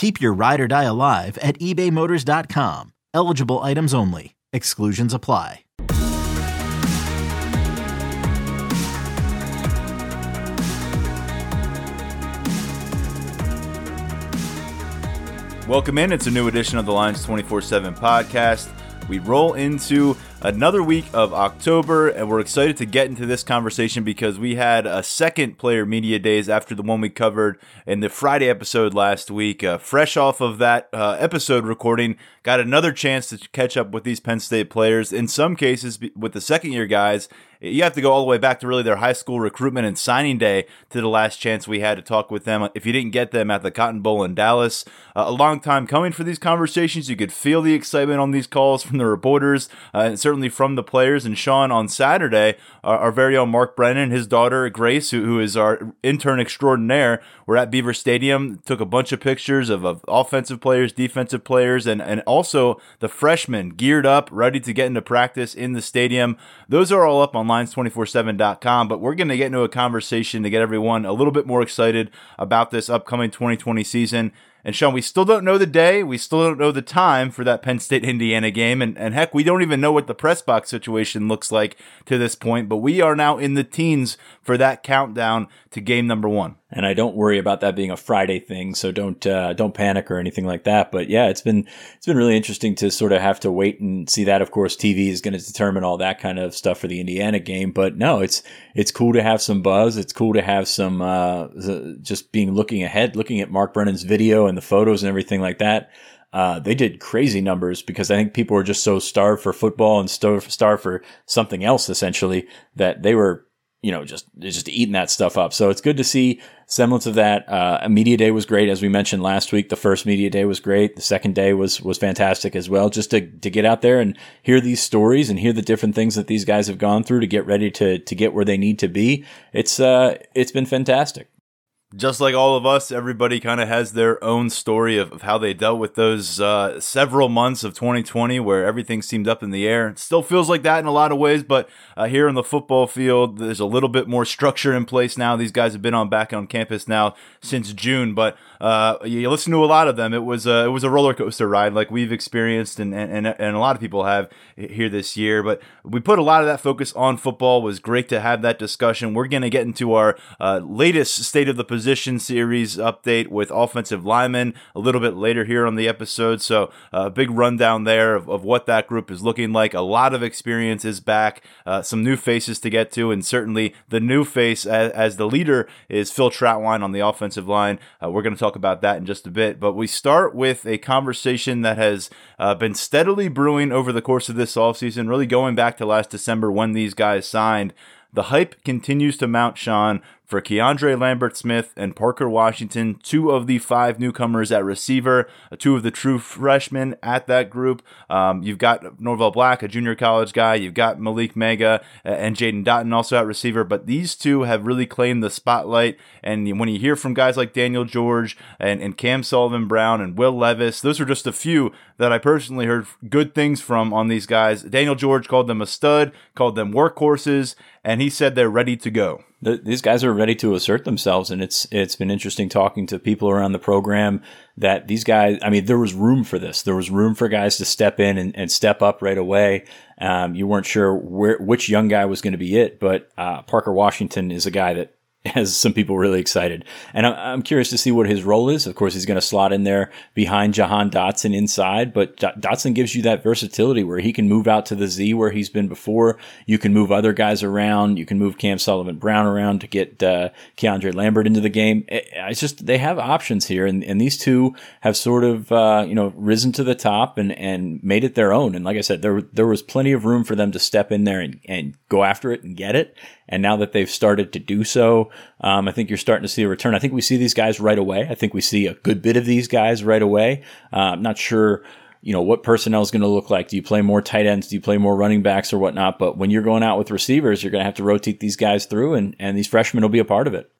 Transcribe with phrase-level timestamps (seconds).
[0.00, 2.94] Keep your ride or die alive at ebaymotors.com.
[3.12, 4.34] Eligible items only.
[4.50, 5.64] Exclusions apply.
[15.68, 16.12] Welcome in.
[16.14, 18.70] It's a new edition of the Lions 24 7 podcast.
[19.06, 24.04] We roll into another week of October, and we're excited to get into this conversation
[24.04, 28.08] because we had a second player media days after the one we covered in the
[28.08, 29.62] Friday episode last week.
[29.62, 34.04] Uh, fresh off of that uh, episode recording, got another chance to catch up with
[34.04, 35.12] these Penn State players.
[35.12, 37.28] In some cases, with the second year guys,
[37.60, 39.98] you have to go all the way back to really their high school recruitment and
[39.98, 42.66] signing day to the last chance we had to talk with them.
[42.74, 45.86] If you didn't get them at the Cotton Bowl in Dallas, uh, a long time
[45.86, 47.10] coming for these conversations.
[47.10, 50.74] You could feel the excitement on these calls from the reporters uh, and certainly from
[50.74, 51.24] the players.
[51.24, 55.40] And Sean, on Saturday, our, our very own Mark Brennan, his daughter Grace, who, who
[55.40, 60.04] is our intern extraordinaire, were at Beaver Stadium, took a bunch of pictures of, of
[60.06, 65.02] offensive players, defensive players, and, and also the freshmen geared up, ready to get into
[65.02, 66.36] practice in the stadium.
[66.68, 70.50] Those are all up on lions247.com, but we're going to get into a conversation to
[70.50, 74.32] get everyone a little bit more excited about this upcoming 2020 season.
[74.64, 76.02] And Sean, we still don't know the day.
[76.02, 78.82] We still don't know the time for that Penn State Indiana game.
[78.82, 81.76] And, and heck, we don't even know what the press box situation looks like
[82.06, 82.68] to this point.
[82.68, 86.56] But we are now in the teens for that countdown to game number one.
[86.72, 90.10] And I don't worry about that being a Friday thing, so don't uh, don't panic
[90.10, 90.92] or anything like that.
[90.92, 91.66] But yeah, it's been
[91.96, 94.40] it's been really interesting to sort of have to wait and see that.
[94.40, 97.40] Of course, TV is going to determine all that kind of stuff for the Indiana
[97.40, 97.72] game.
[97.72, 98.44] But no, it's
[98.74, 99.96] it's cool to have some buzz.
[99.96, 101.48] It's cool to have some uh,
[102.02, 105.58] just being looking ahead, looking at Mark Brennan's video and the photos and everything like
[105.58, 105.90] that.
[106.32, 109.98] Uh, they did crazy numbers because I think people were just so starved for football
[109.98, 113.46] and starved, starved for something else essentially that they were
[113.82, 115.54] you know, just just eating that stuff up.
[115.54, 117.48] So it's good to see semblance of that.
[117.48, 119.70] Uh, media day was great, as we mentioned last week.
[119.70, 120.96] The first media day was great.
[120.96, 122.90] The second day was was fantastic as well.
[122.90, 126.14] Just to to get out there and hear these stories and hear the different things
[126.14, 128.78] that these guys have gone through to get ready to to get where they need
[128.80, 129.24] to be.
[129.54, 131.29] It's uh it's been fantastic
[131.96, 135.36] just like all of us, everybody kind of has their own story of, of, how
[135.38, 139.66] they dealt with those uh, several months of 2020 where everything seemed up in the
[139.66, 139.88] air.
[139.88, 142.44] It still feels like that in a lot of ways, but uh, here in the
[142.44, 145.34] football field, there's a little bit more structure in place now.
[145.34, 149.52] These guys have been on back on campus now since June, but uh, you listen
[149.52, 150.12] to a lot of them.
[150.12, 153.56] It was a, it was a roller coaster ride like we've experienced and, and, and
[153.56, 155.42] a lot of people have here this year.
[155.42, 157.60] But we put a lot of that focus on football.
[157.60, 159.14] It was great to have that discussion.
[159.14, 163.50] We're going to get into our uh, latest state of the position series update with
[163.50, 166.42] offensive linemen a little bit later here on the episode.
[166.42, 169.74] So, a uh, big rundown there of, of, what that group is looking like.
[169.74, 173.74] A lot of experience is back, uh, some new faces to get to, and certainly
[173.88, 177.78] the new face as, as the leader is Phil Trautwein on the offensive line.
[178.02, 179.60] Uh, we're going to talk about that in just a bit.
[179.60, 184.28] But we start with a conversation that has uh, been steadily brewing over the course
[184.28, 187.72] of this offseason, really going back to last December when these guys signed.
[188.12, 193.48] The hype continues to mount, Sean, for Keandre Lambert Smith and Parker Washington, two of
[193.48, 197.82] the five newcomers at receiver, uh, two of the true freshmen at that group.
[198.08, 200.54] Um, you've got Norval Black, a junior college guy.
[200.54, 203.64] You've got Malick Meiga uh, and Jaden Dottin also at receiver.
[203.64, 205.98] But these two have really claimed the spotlight.
[206.22, 210.16] And when you hear from guys like Daniel George and, and Cam Sullivan Brown and
[210.16, 214.06] Will Levis, those are just a few that I personally heard good things from on
[214.06, 214.62] these guys.
[214.62, 218.90] Daniel George called them a stud, called them workhorses, and he said they're ready to
[218.92, 222.86] go the, these guys are ready to assert themselves, and it's it's been interesting talking
[222.88, 224.22] to people around the program
[224.58, 225.38] that these guys.
[225.42, 226.62] I mean, there was room for this.
[226.62, 229.64] There was room for guys to step in and, and step up right away.
[229.98, 233.42] Um, you weren't sure where which young guy was going to be it, but uh,
[233.42, 234.94] Parker Washington is a guy that
[235.26, 236.64] has some people really excited.
[236.94, 238.66] And I'm curious to see what his role is.
[238.66, 242.94] Of course, he's going to slot in there behind Jahan Dotson inside, but Dotson gives
[242.94, 246.16] you that versatility where he can move out to the Z where he's been before.
[246.46, 247.98] You can move other guys around.
[247.98, 251.84] You can move Cam Sullivan Brown around to get uh, Keandre Lambert into the game.
[251.88, 255.94] It's just they have options here, and, and these two have sort of uh, you
[255.94, 258.54] know risen to the top and and made it their own.
[258.54, 261.04] And like I said, there there was plenty of room for them to step in
[261.04, 262.96] there and, and go after it and get it.
[263.30, 266.42] And now that they've started to do so, um, I think you're starting to see
[266.42, 266.74] a return.
[266.74, 268.06] I think we see these guys right away.
[268.10, 270.42] I think we see a good bit of these guys right away.
[270.72, 271.62] Uh, I'm not sure
[272.02, 273.48] you know what personnel is going to look like.
[273.48, 274.48] Do you play more tight ends?
[274.48, 275.98] Do you play more running backs or whatnot?
[275.98, 278.66] But when you're going out with receivers, you're going to have to rotate these guys
[278.66, 280.50] through, and and these freshmen will be a part of it.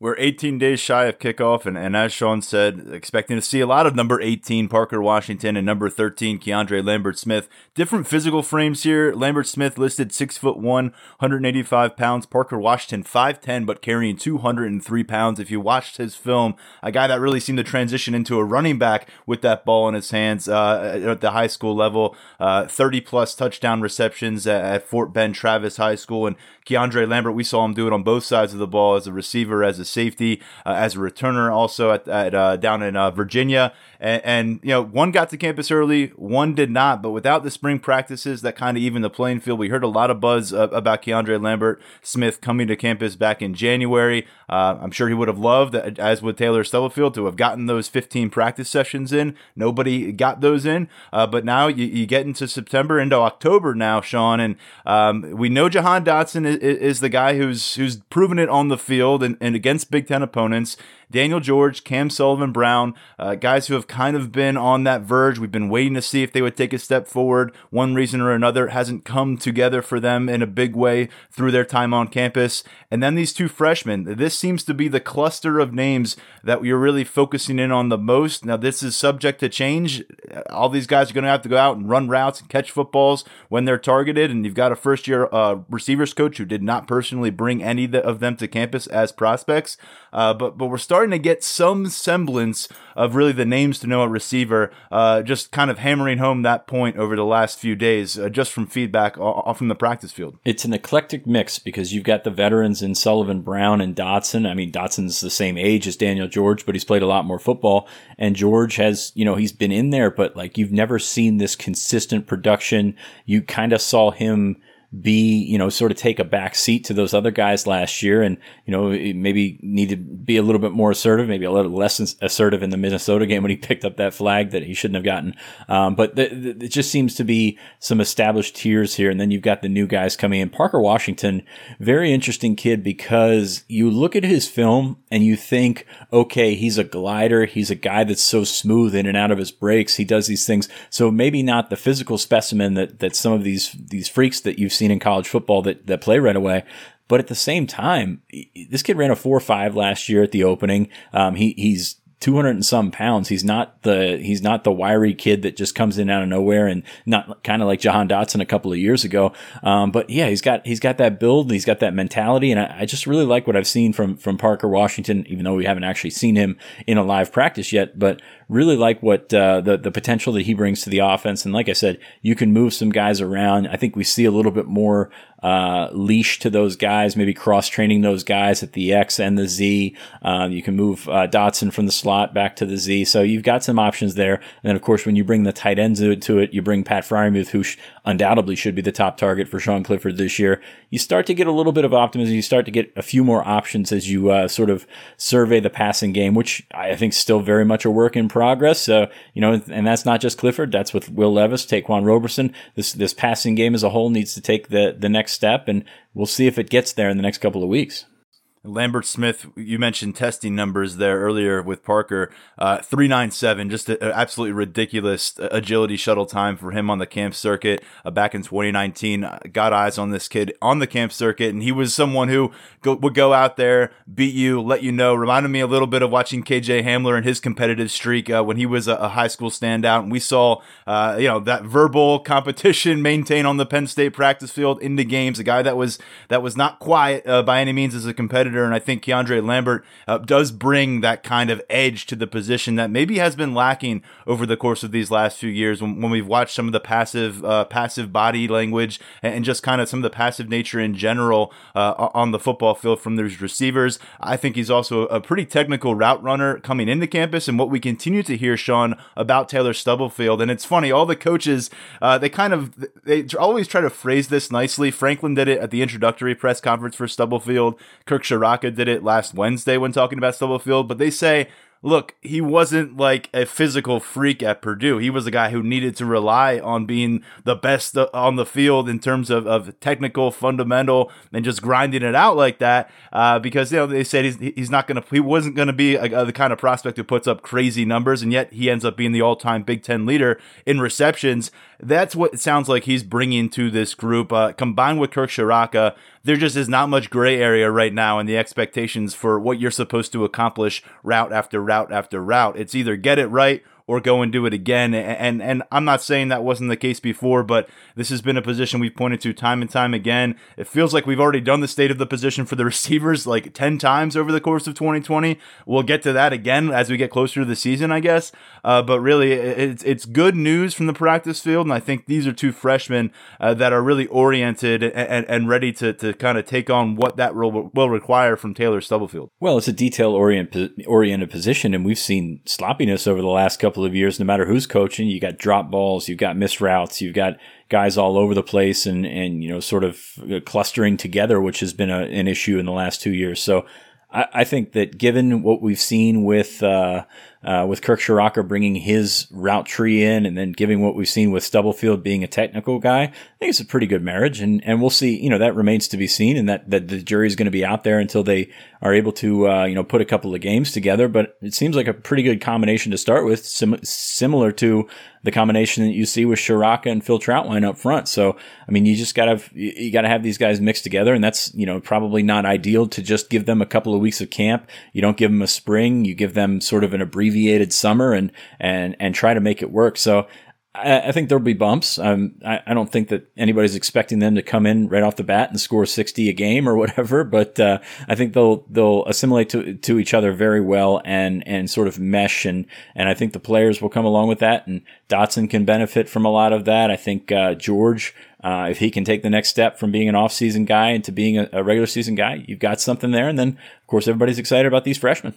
[0.00, 3.66] We're 18 days shy of kickoff, and, and as Sean said, expecting to see a
[3.66, 7.48] lot of number 18 Parker Washington and number 13 Keandre Lambert Smith.
[7.76, 9.14] Different physical frames here.
[9.14, 10.86] Lambert Smith listed six foot one,
[11.20, 12.26] 185 pounds.
[12.26, 15.38] Parker Washington 5'10, but carrying 203 pounds.
[15.38, 18.78] If you watched his film, a guy that really seemed to transition into a running
[18.78, 22.16] back with that ball in his hands uh, at the high school level.
[22.40, 26.34] Uh, 30 plus touchdown receptions at, Fort Bend Travis High School, and
[26.66, 29.12] Keandre Lambert, we saw him do it on both sides of the ball as a
[29.12, 33.10] receiver, as a safety, uh, as a returner, also at, at uh, down in uh,
[33.10, 33.72] Virginia.
[34.04, 37.00] And, and, you know, one got to campus early, one did not.
[37.00, 39.58] But without the spring practices, that kind of even the playing field.
[39.58, 43.40] We heard a lot of buzz uh, about Keandre Lambert Smith coming to campus back
[43.40, 44.26] in January.
[44.46, 47.88] Uh, I'm sure he would have loved, as would Taylor Stubblefield, to have gotten those
[47.88, 49.34] 15 practice sessions in.
[49.56, 50.90] Nobody got those in.
[51.10, 55.48] Uh, but now you, you, get into September, into October now, Sean, and um, we
[55.48, 59.38] know Jahan Dotson is, is, the guy who's who's proven it on the field and,
[59.40, 60.76] and against Big Ten opponents.
[61.14, 65.38] Daniel George, Cam Sullivan Brown, uh, guys who have kind of been on that verge.
[65.38, 67.54] We've been waiting to see if they would take a step forward.
[67.70, 71.64] One reason or another hasn't come together for them in a big way through their
[71.64, 72.64] time on campus.
[72.90, 74.16] And then these two freshmen.
[74.16, 77.98] This seems to be the cluster of names that we're really focusing in on the
[77.98, 78.44] most.
[78.44, 80.02] Now, this is subject to change.
[80.50, 82.72] All these guys are going to have to go out and run routes and catch
[82.72, 84.32] footballs when they're targeted.
[84.32, 87.84] And you've got a first year uh, receivers coach who did not personally bring any
[87.94, 89.76] of them to campus as prospects.
[90.12, 94.04] Uh, but but we're starting to get some semblance of really the names to know
[94.04, 94.70] at receiver.
[94.90, 98.52] Uh, just kind of hammering home that point over the last few days, uh, just
[98.52, 100.38] from feedback off from the practice field.
[100.44, 104.48] It's an eclectic mix because you've got the veterans in Sullivan, Brown, and Dotson.
[104.48, 107.38] I mean, Dotson's the same age as Daniel George, but he's played a lot more
[107.38, 107.88] football.
[108.18, 111.56] And George has, you know, he's been in there, but like you've never seen this
[111.56, 112.96] consistent production.
[113.26, 114.56] You kind of saw him
[115.00, 118.22] be, you know, sort of take a back seat to those other guys last year
[118.22, 121.72] and, you know, maybe need to be a little bit more assertive, maybe a little
[121.72, 124.96] less assertive in the Minnesota game when he picked up that flag that he shouldn't
[124.96, 125.34] have gotten.
[125.68, 129.10] Um, but it just seems to be some established tiers here.
[129.10, 130.50] And then you've got the new guys coming in.
[130.50, 131.42] Parker Washington,
[131.80, 136.84] very interesting kid because you look at his film and you think, okay, he's a
[136.84, 137.46] glider.
[137.46, 139.96] He's a guy that's so smooth in and out of his breaks.
[139.96, 140.68] He does these things.
[140.90, 144.72] So maybe not the physical specimen that, that some of these, these freaks that you've
[144.72, 146.62] seen seen in college football that, that play right away.
[147.08, 148.22] But at the same time,
[148.70, 150.88] this kid ran a four five last year at the opening.
[151.12, 153.28] Um, he, he's 200 and some pounds.
[153.28, 156.66] He's not the he's not the wiry kid that just comes in out of nowhere
[156.66, 159.34] and not kind of like Jahan Dotson a couple of years ago.
[159.62, 162.58] Um, but yeah, he's got he's got that build, and he's got that mentality, and
[162.58, 165.66] I, I, just really like what I've seen from from Parker Washington, even though we
[165.66, 167.98] haven't actually seen him in a live practice yet.
[167.98, 168.22] But
[168.54, 171.44] really like what uh, the the potential that he brings to the offense.
[171.44, 173.66] And like I said, you can move some guys around.
[173.66, 175.10] I think we see a little bit more
[175.42, 179.46] uh, leash to those guys, maybe cross training those guys at the X and the
[179.46, 179.94] Z.
[180.22, 183.04] Um, you can move uh, Dotson from the slot back to the Z.
[183.04, 184.36] So you've got some options there.
[184.36, 187.04] And then, of course, when you bring the tight ends to it, you bring Pat
[187.04, 190.60] Freiermuth, who sh- undoubtedly should be the top target for Sean Clifford this year.
[190.90, 192.34] You start to get a little bit of optimism.
[192.34, 195.70] You start to get a few more options as you uh, sort of survey the
[195.70, 198.80] passing game, which I think is still very much a work in progress.
[198.80, 200.72] So, you know, and that's not just Clifford.
[200.72, 202.52] That's with Will Levis, Ta'Quan Roberson.
[202.74, 205.84] This, this passing game as a whole needs to take the, the next step, and
[206.12, 208.04] we'll see if it gets there in the next couple of weeks.
[208.66, 212.30] Lambert Smith, you mentioned testing numbers there earlier with Parker.
[212.58, 217.84] Uh, 397, just an absolutely ridiculous agility shuttle time for him on the camp circuit
[218.06, 219.28] uh, back in 2019.
[219.52, 222.94] Got eyes on this kid on the camp circuit, and he was someone who go,
[222.94, 225.14] would go out there, beat you, let you know.
[225.14, 228.56] Reminded me a little bit of watching KJ Hamler and his competitive streak uh, when
[228.56, 230.00] he was a, a, high school standout.
[230.04, 234.50] And we saw, uh, you know, that verbal competition maintain on the Penn State practice
[234.50, 235.38] field in the games.
[235.38, 238.53] A guy that was that was not quiet uh, by any means as a competitor
[238.54, 238.64] competitor.
[238.64, 242.76] And I think Keandre Lambert uh, does bring that kind of edge to the position
[242.76, 246.10] that maybe has been lacking over the course of these last few years when, when
[246.10, 250.00] we've watched some of the passive, uh, passive body language and just kind of some
[250.00, 253.98] of the passive nature in general uh, on the football field from those receivers.
[254.20, 257.48] I think he's also a pretty technical route runner coming into campus.
[257.48, 261.16] And what we continue to hear, Sean, about Taylor Stubblefield, and it's funny, all the
[261.16, 261.70] coaches,
[262.00, 264.90] uh, they kind of they always try to phrase this nicely.
[264.90, 267.78] Franklin did it at the introductory press conference for Stubblefield.
[268.06, 271.48] Kirk Ciarrocca did it last Wednesday when talking about Stubblefield, but they say
[271.84, 274.96] look, he wasn't like a physical freak at Purdue.
[274.96, 278.88] He was a guy who needed to rely on being the best on the field
[278.88, 282.90] in terms of, of technical, fundamental, and just grinding it out like that.
[283.12, 286.22] Uh, because you know they said he's he's not gonna he wasn't gonna be a,
[286.22, 288.96] a, the kind of prospect who puts up crazy numbers, and yet he ends up
[288.96, 291.52] being the all time Big Ten leader in receptions.
[291.80, 294.32] That's what it sounds like he's bringing to this group.
[294.32, 298.26] Uh, combined with Kirk Ciarrocca, there just is not much gray area right now in
[298.26, 302.58] the expectations for what you're supposed to accomplish route after route after route.
[302.58, 304.94] It's either get it right or go and do it again.
[304.94, 308.42] And and I'm not saying that wasn't the case before, but this has been a
[308.42, 310.36] position we've pointed to time and time again.
[310.56, 313.52] It feels like we've already done the state of the position for the receivers like
[313.52, 315.38] 10 times over the course of 2020.
[315.66, 318.32] We'll get to that again as we get closer to the season, I guess.
[318.62, 322.26] Uh, but really, it's it's good news from the practice field, and I think these
[322.26, 326.46] are two freshmen uh, that are really oriented and, and ready to, to kind of
[326.46, 329.30] take on what that role will require from Taylor Stubblefield.
[329.40, 333.84] Well, it's a detail oriented position, and we've seen sloppiness over the last couple couple
[333.84, 337.12] of years, no matter who's coaching, you got drop balls, you've got missed routes, you've
[337.12, 337.36] got
[337.68, 340.00] guys all over the place and, and, you know, sort of
[340.30, 343.42] uh, clustering together, which has been a, an issue in the last two years.
[343.42, 343.66] So
[344.12, 347.04] I, I think that given what we've seen with, uh,
[347.44, 351.30] uh, with Kirk Ciarrocca bringing his route tree in and then giving what we've seen
[351.30, 354.40] with Stubblefield being a technical guy, I think it's a pretty good marriage.
[354.40, 357.02] And, and we'll see, you know, that remains to be seen and that, that the
[357.02, 359.84] jury is going to be out there until they are able to, uh, you know,
[359.84, 361.08] put a couple of games together.
[361.08, 364.88] But it seems like a pretty good combination to start with, sim- similar to
[365.22, 368.08] the combination that you see with Ciarrocca and Phil Trautwein up front.
[368.08, 368.36] So,
[368.68, 371.14] I mean, you just gotta, you gotta have these guys mixed together.
[371.14, 374.20] And that's, you know, probably not ideal to just give them a couple of weeks
[374.20, 374.68] of camp.
[374.92, 376.04] You don't give them a spring.
[376.04, 379.62] You give them sort of an abbreviated abbreviated summer and and and try to make
[379.62, 379.96] it work.
[379.96, 380.26] So
[380.74, 381.98] I, I think there'll be bumps.
[381.98, 385.22] Um, I, I, don't think that anybody's expecting them to come in right off the
[385.22, 389.48] bat and score 60 a game or whatever, but uh, I think they'll they'll assimilate
[389.50, 393.32] to to each other very well and and sort of mesh and and I think
[393.32, 396.64] the players will come along with that and Dotson can benefit from a lot of
[396.64, 396.90] that.
[396.90, 398.14] I think uh, George.
[398.42, 401.38] Uh, if he can take the next step from being an off-season guy into being
[401.38, 403.26] a, a regular season guy, you've got something there.
[403.26, 403.48] And then,
[403.80, 405.32] of course, everybody's excited about these freshmen.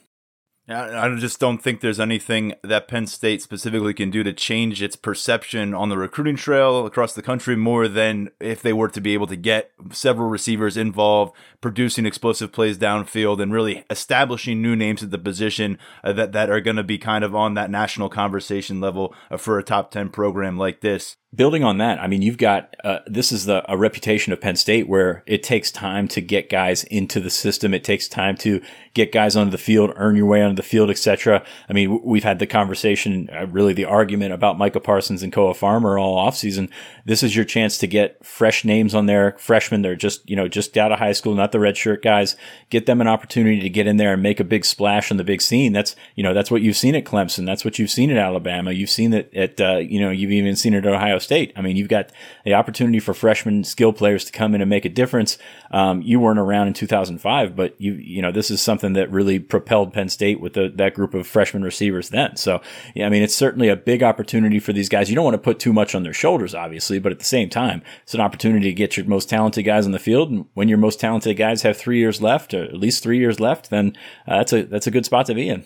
[0.70, 4.98] I just don't think there's anything that Penn State specifically can do to change its
[4.98, 9.14] perception on the recruiting trail across the country more than if they were to be
[9.14, 15.02] able to get several receivers involved, producing explosive plays downfield, and really establishing new names
[15.02, 18.10] at the position uh, that, that are going to be kind of on that national
[18.10, 22.22] conversation level uh, for a top 10 program like this building on that, I mean,
[22.22, 26.08] you've got uh, this is the a reputation of Penn State where it takes time
[26.10, 27.74] to get guys into the system.
[27.74, 28.62] It takes time to
[28.94, 31.44] get guys onto the field, earn your way onto the field, etc.
[31.70, 35.54] I mean, we've had the conversation, uh, really the argument about Micah Parsons and Koa
[35.54, 36.70] Farmer all offseason.
[37.06, 39.82] This is your chance to get fresh names on there, freshmen.
[39.82, 42.36] They're just you know just out of high school, not the red shirt guys.
[42.70, 45.24] Get them an opportunity to get in there and make a big splash on the
[45.24, 45.74] big scene.
[45.74, 47.46] That's you know that's what you've seen at Clemson.
[47.46, 48.72] That's what you've seen at Alabama.
[48.72, 51.54] You've seen it at uh, you know you've even seen it at Ohio State.
[51.56, 52.12] I mean, you've got
[52.44, 55.38] the opportunity for freshman skill players to come in and make a difference.
[55.72, 59.40] Um, you weren't around in 2005, but you you know this is something that really
[59.40, 62.36] propelled Penn State with the, that group of freshman receivers then.
[62.36, 62.62] So
[62.96, 65.10] yeah, I mean, it's certainly a big opportunity for these guys.
[65.10, 67.50] You don't want to put too much on their shoulders, obviously, but at the same
[67.50, 70.32] time, it's an opportunity to get your most talented guys on the field.
[70.32, 73.40] And when your most talented guys have three years left, or at least three years
[73.40, 73.96] left, then
[74.28, 75.66] uh, that's a that's a good spot to be in.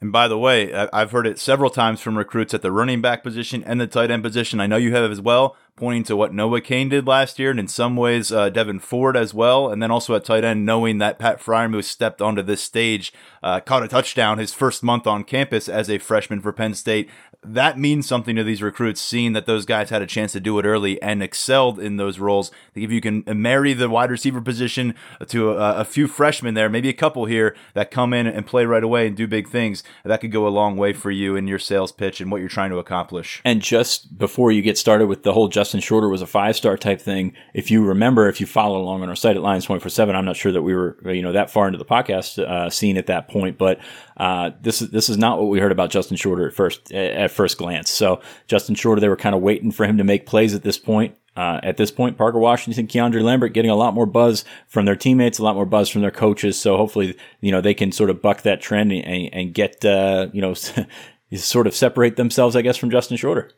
[0.00, 3.22] And by the way, I've heard it several times from recruits at the running back
[3.22, 4.58] position and the tight end position.
[4.58, 7.58] I know you have as well, pointing to what Noah Cain did last year, and
[7.58, 9.70] in some ways, uh, Devyn Ford as well.
[9.70, 13.60] And then also at tight end, knowing that Pat Freiermuth stepped onto this stage, uh,
[13.60, 17.08] caught a touchdown his first month on campus as a freshman for Penn State
[17.42, 20.58] that means something to these recruits, seeing that those guys had a chance to do
[20.58, 22.50] it early and excelled in those roles.
[22.74, 24.94] If you can marry the wide receiver position
[25.28, 28.66] to a, a, few freshmen there, maybe a couple here that come in and play
[28.66, 31.48] right away and do big things, that could go a long way for you in
[31.48, 33.40] your sales pitch and what you're trying to accomplish.
[33.42, 36.76] And just before you get started with the whole Justin Shorter was a five star
[36.76, 37.32] type thing.
[37.54, 40.26] If you remember, if you follow along on our site at Lions 24 7, I'm
[40.26, 43.06] not sure that we were, you know, that far into the podcast uh, scene at
[43.06, 43.80] that point, but
[44.20, 47.29] uh, this is this is not what we heard about Justin Shorter at first at
[47.30, 47.90] first glance.
[47.90, 50.78] So Justin Shorter, they were kind of waiting for him to make plays at this
[50.78, 51.16] point.
[51.36, 54.96] Uh, at this point, Parker Washington, Keandre Lambert getting a lot more buzz from their
[54.96, 56.60] teammates, a lot more buzz from their coaches.
[56.60, 60.28] So hopefully, you know, they can sort of buck that trend and, and get, uh,
[60.32, 60.54] you know,
[61.36, 63.50] sort of separate themselves, I guess, from Justin Shorter.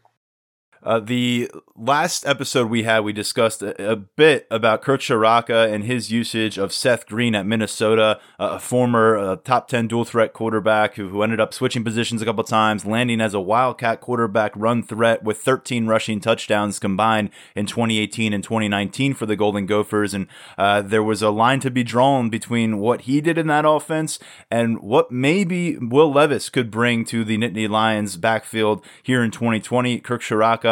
[0.85, 5.85] Uh, the last episode we had, we discussed a, a, bit about Kirk Ciarrocca and
[5.85, 10.97] his usage of Seth Green at Minnesota, a former uh, top 10 dual threat quarterback
[10.97, 14.83] who, who ended up switching positions a couple times, landing as a Wildcat quarterback run
[14.83, 20.15] threat with 13 rushing touchdowns combined in 2018 and 2019 for the Golden Gophers.
[20.15, 20.27] And
[20.59, 24.19] uh, there was a line to be drawn between what he did in that offense
[24.51, 30.01] and what maybe Will Levis could bring to the Nittany Lions backfield here in 2020.
[30.01, 30.23] Kirk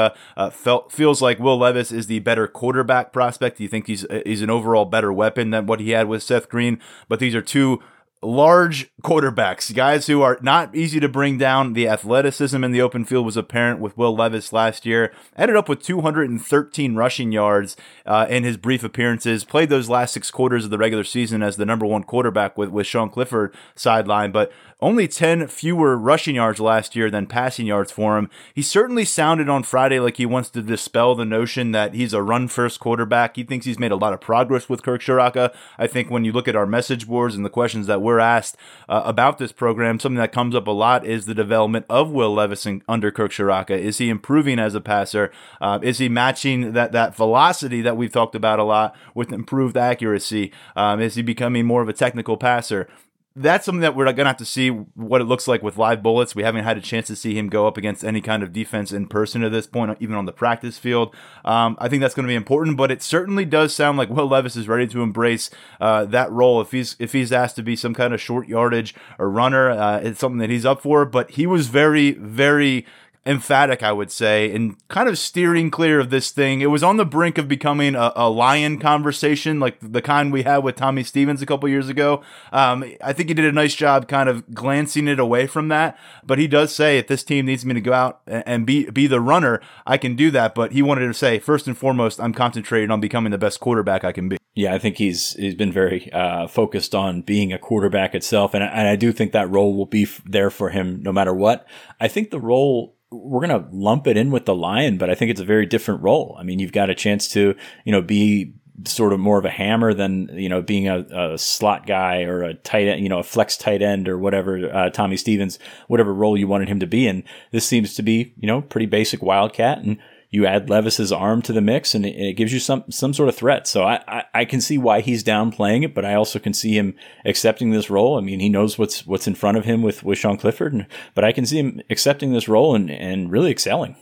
[0.01, 3.59] Ciarrocca uh, felt feels like Will Levis is the better quarterback prospect.
[3.59, 6.49] Do you think he's he's an overall better weapon than what he had with Seth
[6.49, 6.81] Green?
[7.09, 7.81] But these are two
[8.23, 11.73] large quarterbacks, guys who are not easy to bring down.
[11.73, 15.15] The athleticism in the open field was apparent with Will Levis last year.
[15.37, 19.45] Ended up with 213 rushing yards uh, in his brief appearances.
[19.45, 22.69] Played those last six quarters of the regular season as the number one quarterback with,
[22.69, 27.93] with Sean Clifford sideline, but only 10 fewer rushing yards last year than passing yards
[27.93, 28.31] for him.
[28.55, 32.23] He certainly sounded on Friday like he wants to dispel the notion that he's a
[32.23, 33.37] run first quarterback.
[33.37, 35.55] He thinks he's made a lot of progress with Kirk Ciarrocca.
[35.79, 38.57] I think when you look at our message boards and the questions that we're asked
[38.89, 42.33] uh, about this program, something that comes up a lot is the development of Will
[42.35, 43.79] Levison under Kirk Ciarrocca.
[43.79, 45.31] Is he improving as a passer?
[45.61, 49.77] Uh, is he matching that, that velocity that we've talked about a lot with improved
[49.77, 50.53] accuracy?
[50.77, 52.89] Um, is he becoming more of a technical passer?
[53.37, 56.03] That's something that we're going to have to see what it looks like with live
[56.03, 56.35] bullets.
[56.35, 58.91] We haven't had a chance to see him go up against any kind of defense
[58.91, 61.15] in person at this point, even on the practice field.
[61.45, 64.29] Um, I think that's going to be important, but it certainly does sound like Will
[64.29, 65.49] Levis is ready to embrace
[65.81, 66.61] uh, that role.
[66.61, 69.99] If he's if he's asked to be some kind of short yardage or runner, uh,
[69.99, 71.05] it's something that he's up for.
[71.05, 72.85] But he was very, very
[73.27, 76.61] emphatic, I would say, in kind of steering clear of this thing.
[76.61, 80.43] It was on the brink of becoming a, a lion conversation, like the kind we
[80.43, 82.23] had with Tommy Stevens a couple years ago.
[82.53, 85.99] Um, I think he did a nice job kind of glancing it away from that.
[86.25, 89.07] But he does say, if this team needs me to go out and be be
[89.07, 90.55] the runner, I can do that.
[90.55, 94.03] But he wanted to say, first and foremost, I'm concentrated on becoming the best quarterback
[94.03, 94.39] I can be.
[94.55, 98.65] Yeah, I think he's he's been very uh, focused on being a quarterback itself, and
[98.65, 101.33] I, and I do think that role will be f- there for him no matter
[101.33, 101.67] what.
[102.01, 105.15] I think the role we're going to lump it in with the lion, but I
[105.15, 106.37] think it's a very different role.
[106.39, 108.55] I mean, you've got a chance to, you know, be
[108.87, 111.01] sort of more of a hammer than, you know, being a,
[111.33, 114.73] a slot guy or a tight end, you know, a flex tight end or whatever,
[114.73, 117.25] uh, Tommy Stevens, whatever role you wanted him to be in.
[117.51, 119.79] This seems to be, you know, pretty basic wildcat.
[119.79, 119.99] And
[120.31, 123.29] you add Levis's arm to the mix and it, it gives you some some sort
[123.29, 123.67] of threat.
[123.67, 126.77] So I, I, I can see why he's downplaying it, but I also can see
[126.77, 128.17] him accepting this role.
[128.17, 130.87] I mean, he knows what's what's in front of him with with Sean Clifford, and,
[131.15, 133.97] but I can see him accepting this role and and really excelling.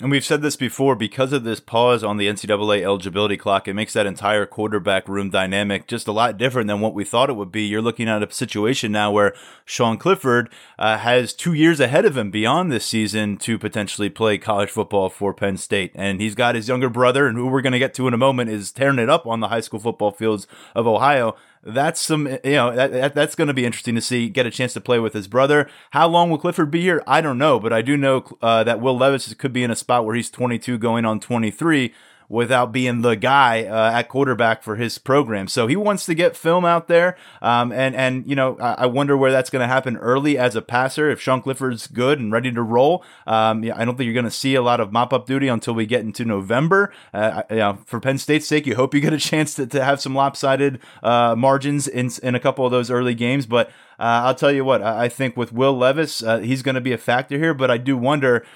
[0.00, 3.74] And we've said this before because of this pause on the NCAA eligibility clock, it
[3.74, 7.34] makes that entire quarterback room dynamic just a lot different than what we thought it
[7.34, 7.64] would be.
[7.66, 9.34] You're looking at a situation now where
[9.64, 14.38] Sean Clifford uh, has two years ahead of him beyond this season to potentially play
[14.38, 15.90] college football for Penn State.
[15.96, 18.18] And he's got his younger brother, and who we're going to get to in a
[18.18, 22.26] moment, is tearing it up on the high school football fields of Ohio that's some
[22.26, 24.80] you know that, that that's going to be interesting to see get a chance to
[24.80, 25.68] play with his brother.
[25.90, 27.02] How long will clifford be here?
[27.06, 29.76] I don't know but i do know uh, that will levis could be in a
[29.76, 31.92] spot where he's 22 going on 23
[32.28, 35.48] without being the guy uh, at quarterback for his program.
[35.48, 38.86] So he wants to get film out there, um, and and you know I, I
[38.86, 41.10] wonder where that's going to happen early as a passer.
[41.10, 44.24] If Sean Clifford's good and ready to roll, um, yeah, I don't think you're going
[44.24, 46.92] to see a lot of mop up duty until we get into November.
[47.14, 49.84] Uh, you know, for Penn State's sake, you hope you get a chance to, to
[49.84, 53.70] have some lopsided uh, margins in in a couple of those early games, but.
[54.00, 56.92] Uh, I'll tell you what, I think with Will Levis, uh, he's going to be
[56.92, 58.46] a factor here, but I do wonder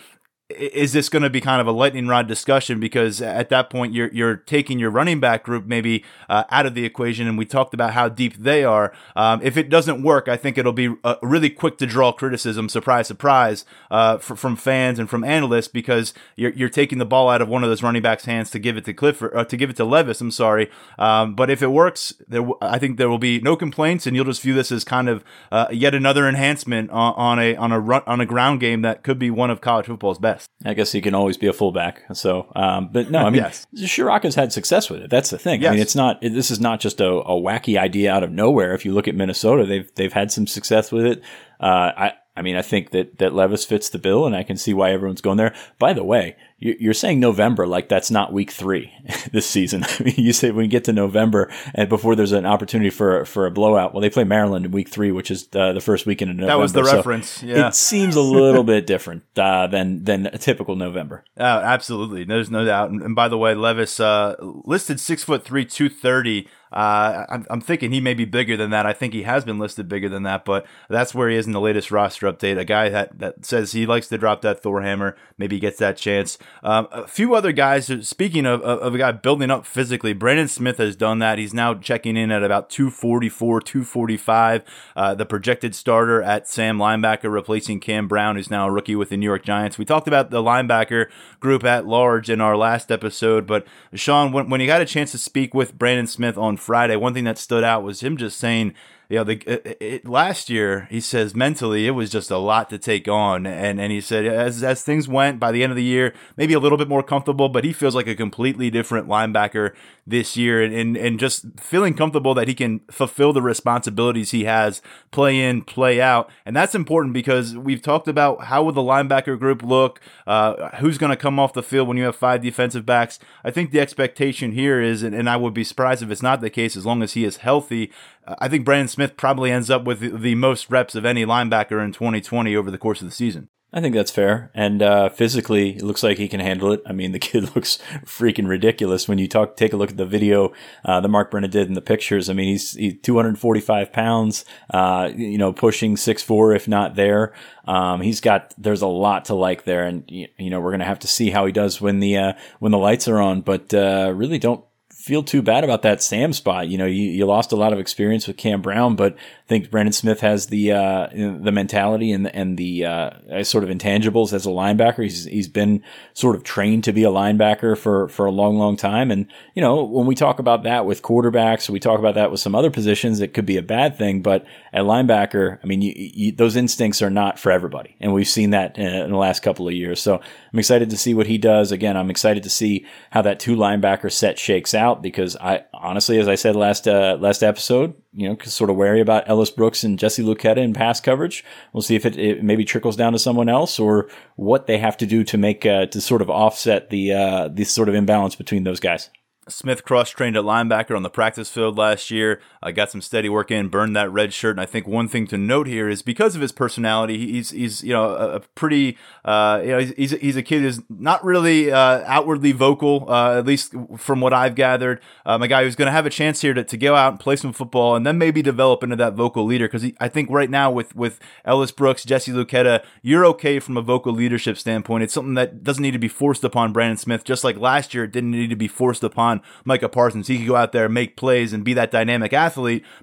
[0.58, 2.80] is this going to be kind of a lightning rod discussion?
[2.80, 6.74] Because at that point you're you're taking your running back group maybe uh, out of
[6.74, 8.92] the equation and we talked about how deep they are.
[9.16, 12.68] Um, if it doesn't work I think it'll be uh, really quick to draw criticism
[12.68, 17.28] surprise surprise uh, for, from fans and from analysts because you're, you're taking the ball
[17.28, 19.56] out of one of those running backs hands to give it to Clifford uh, to
[19.56, 20.70] give it to Levis I'm sorry.
[20.98, 24.24] Um, but if it works there I think there will be no complaints and you'll
[24.24, 27.80] just view this as kind of uh, yet another enhancement on, on a on a
[27.80, 30.92] run, on a ground game that could be one of college football's best I guess
[30.92, 32.02] he can always be a fullback.
[32.14, 33.66] So, um, but no, I mean, yes.
[33.74, 35.10] has had success with it.
[35.10, 35.62] That's the thing.
[35.62, 35.70] Yes.
[35.70, 36.20] I mean, it's not.
[36.20, 38.74] This is not just a, a, wacky idea out of nowhere.
[38.74, 41.22] If you look at Minnesota, they've they've had some success with it.
[41.60, 44.56] Uh, I I mean, I think that that Levis fits the bill, and I can
[44.56, 45.54] see why everyone's going there.
[45.78, 48.92] By the way, you're saying November like that's not week three
[49.32, 49.84] this season.
[49.88, 53.24] I mean, you say when you get to November and before there's an opportunity for
[53.24, 53.92] for a blowout.
[53.92, 56.52] Well, they play Maryland in week three, which is uh, the first weekend in November.
[56.52, 57.42] That was the so reference.
[57.42, 61.24] Yeah, it seems a little bit different uh, than than a typical November.
[61.36, 62.90] Uh, absolutely, there's no doubt.
[62.90, 66.48] And, and by the way, Levis uh, listed six foot three, two thirty.
[66.72, 68.86] Uh, I'm, I'm, thinking he may be bigger than that.
[68.86, 71.52] I think he has been listed bigger than that, but that's where he is in
[71.52, 72.58] the latest roster update.
[72.58, 75.14] A guy that, that says he likes to drop that Thor hammer.
[75.36, 76.38] Maybe gets that chance.
[76.62, 80.48] Um, a few other guys, speaking of, of, of, a guy building up physically, Brandon
[80.48, 81.38] Smith has done that.
[81.38, 84.62] He's now checking in at about 244, 245.
[84.96, 89.10] Uh, the projected starter at Sam linebacker, replacing Cam Brown, who's now a rookie with
[89.10, 89.76] the New York Giants.
[89.76, 94.48] We talked about the linebacker group at large in our last episode, but Sean, when,
[94.48, 97.38] when you got a chance to speak with Brandon Smith on Friday, one thing that
[97.38, 98.74] stood out was him just saying
[99.08, 102.70] you know, the it, it, last year he says mentally it was just a lot
[102.70, 105.76] to take on, and and he said as as things went by the end of
[105.76, 109.08] the year, maybe a little bit more comfortable, but he feels like a completely different
[109.08, 109.74] linebacker
[110.06, 114.44] this year, and and, and just feeling comfortable that he can fulfill the responsibilities he
[114.44, 118.80] has, play in, play out, and that's important because we've talked about how will the
[118.80, 122.42] linebacker group look, uh, who's going to come off the field when you have five
[122.42, 123.18] defensive backs.
[123.44, 126.40] I think the expectation here is, and, and I would be surprised if it's not
[126.40, 127.90] the case as long as he is healthy.
[128.26, 131.92] I think Brandon Smith probably ends up with the most reps of any linebacker in
[131.92, 133.48] 2020 over the course of the season.
[133.74, 134.50] I think that's fair.
[134.54, 136.82] And uh, physically, it looks like he can handle it.
[136.86, 139.56] I mean, the kid looks freaking ridiculous when you talk.
[139.56, 140.52] Take a look at the video
[140.84, 142.28] uh, that Mark Brennan did in the pictures.
[142.28, 144.44] I mean, he's, he's 245 pounds.
[144.68, 147.32] Uh, you know, pushing six four, if not there.
[147.66, 148.54] Um, he's got.
[148.58, 151.30] There's a lot to like there, and you, you know, we're gonna have to see
[151.30, 153.40] how he does when the uh, when the lights are on.
[153.40, 154.64] But uh, really, don't
[155.02, 156.68] feel too bad about that Sam spot.
[156.68, 159.68] You know, you, you lost a lot of experience with Cam Brown, but I think
[159.68, 164.46] Brandon Smith has the uh, the mentality and and the uh, sort of intangibles as
[164.46, 165.02] a linebacker.
[165.02, 165.82] He's he's been
[166.14, 169.10] sort of trained to be a linebacker for for a long long time.
[169.10, 172.38] And you know, when we talk about that with quarterbacks, we talk about that with
[172.38, 173.18] some other positions.
[173.20, 177.02] It could be a bad thing, but at linebacker, I mean, you, you, those instincts
[177.02, 180.00] are not for everybody, and we've seen that in, in the last couple of years.
[180.00, 180.20] So
[180.52, 181.72] I'm excited to see what he does.
[181.72, 185.64] Again, I'm excited to see how that two linebacker set shakes out out because I
[185.72, 189.50] honestly, as I said last uh, last episode, you know, sort of wary about Ellis
[189.50, 191.44] Brooks and Jesse Luketa in pass coverage.
[191.72, 194.96] We'll see if it, it, maybe trickles down to someone else or what they have
[194.98, 198.34] to do to make uh, to sort of offset the uh, the sort of imbalance
[198.34, 199.10] between those guys.
[199.48, 202.40] Smith cross trained at linebacker on the practice field last year.
[202.62, 204.52] I got some steady work in, burned that red shirt.
[204.52, 207.82] And I think one thing to note here is because of his personality, he's he's
[207.82, 212.02] you know a, pretty uh, you know he's he's a kid who's not really uh,
[212.06, 215.00] outwardly vocal, uh, at least from what I've gathered.
[215.26, 217.20] Um, a guy who's going to have a chance here to, to go out and
[217.20, 219.66] play some football, and then maybe develop into that vocal leader.
[219.66, 223.82] Because I think right now with with Ellis Brooks, Jesse Luketa, you're okay from a
[223.82, 225.02] vocal leadership standpoint.
[225.02, 228.04] It's something that doesn't need to be forced upon Brandon Smith, just like last year
[228.04, 230.28] it didn't need to be forced upon Micah Parsons.
[230.28, 232.51] He could go out there, make plays, and be that dynamic athlete.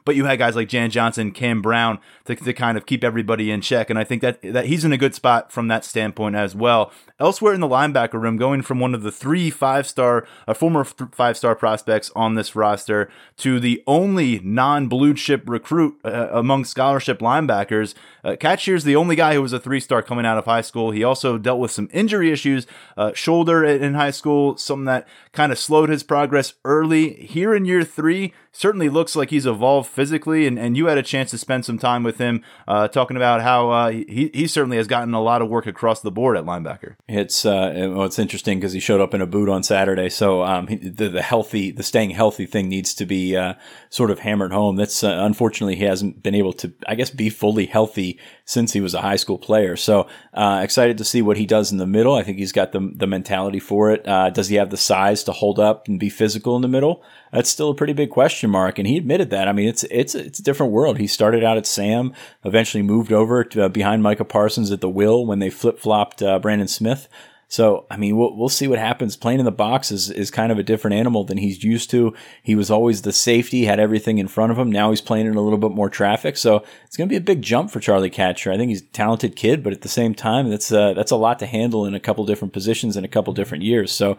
[0.06, 3.50] But you had guys like Jan Johnson, Cam Brown to, to kind of keep everybody
[3.50, 3.90] in check.
[3.90, 6.92] And I think that that he's in a good spot from that standpoint as well.
[7.20, 10.84] Elsewhere in the linebacker room, going from one of the three five star, uh, former
[10.84, 16.66] five star prospects on this roster to the only non blue chip recruit uh, among
[16.66, 17.96] scholarship linebackers.
[18.24, 18.36] Uh,
[18.68, 20.92] is the only guy who was a three star coming out of high school.
[20.92, 25.52] He also dealt with some injury issues, uh, shoulder in high school, something that kind
[25.52, 27.14] of slowed his progress early.
[27.14, 31.04] Here in year three, certainly looks like he's evolved physically, and, and you had a
[31.04, 34.78] chance to spend some time with him uh, talking about how uh, he, he certainly
[34.78, 36.96] has gotten a lot of work across the board at linebacker.
[37.08, 40.44] It's uh, well, it's interesting because he showed up in a boot on Saturday, so
[40.44, 43.56] um, the, the healthy, the staying healthy thing needs to be uh,
[43.90, 44.76] sort of hammered home.
[44.76, 48.82] That's uh, unfortunately he hasn't been able to, I guess, be fully healthy since he
[48.82, 49.76] was a high school player.
[49.76, 52.16] So uh, excited to see what he does in the middle.
[52.16, 54.04] I think he's got the the mentality for it.
[54.06, 57.04] does he have the size to hold up and be physical in the middle?
[57.32, 59.48] That's still a pretty big question question mark, and he admitted that.
[59.48, 60.98] I mean, it's it's it's a different world.
[60.98, 62.09] He started out at Sam,
[62.44, 66.22] eventually moved over to, uh, behind Micah Parsons at the Will when they flip flopped
[66.22, 67.08] uh, Brandon Smith.
[67.52, 69.18] So, I mean, we'll, we'll see what happens.
[69.18, 72.14] Playing in the box is, is kind of a different animal than he's used to.
[72.44, 74.72] He was always the safety, had everything in front of him.
[74.72, 76.38] Now he's playing in a little bit more traffic.
[76.38, 78.54] So it's going to be a big jump for Charlie Katshir.
[78.54, 81.16] I think he's a talented kid, but at the same time, that's, uh, that's a
[81.16, 83.92] lot to handle in a couple different positions in a couple different years.
[83.92, 84.16] So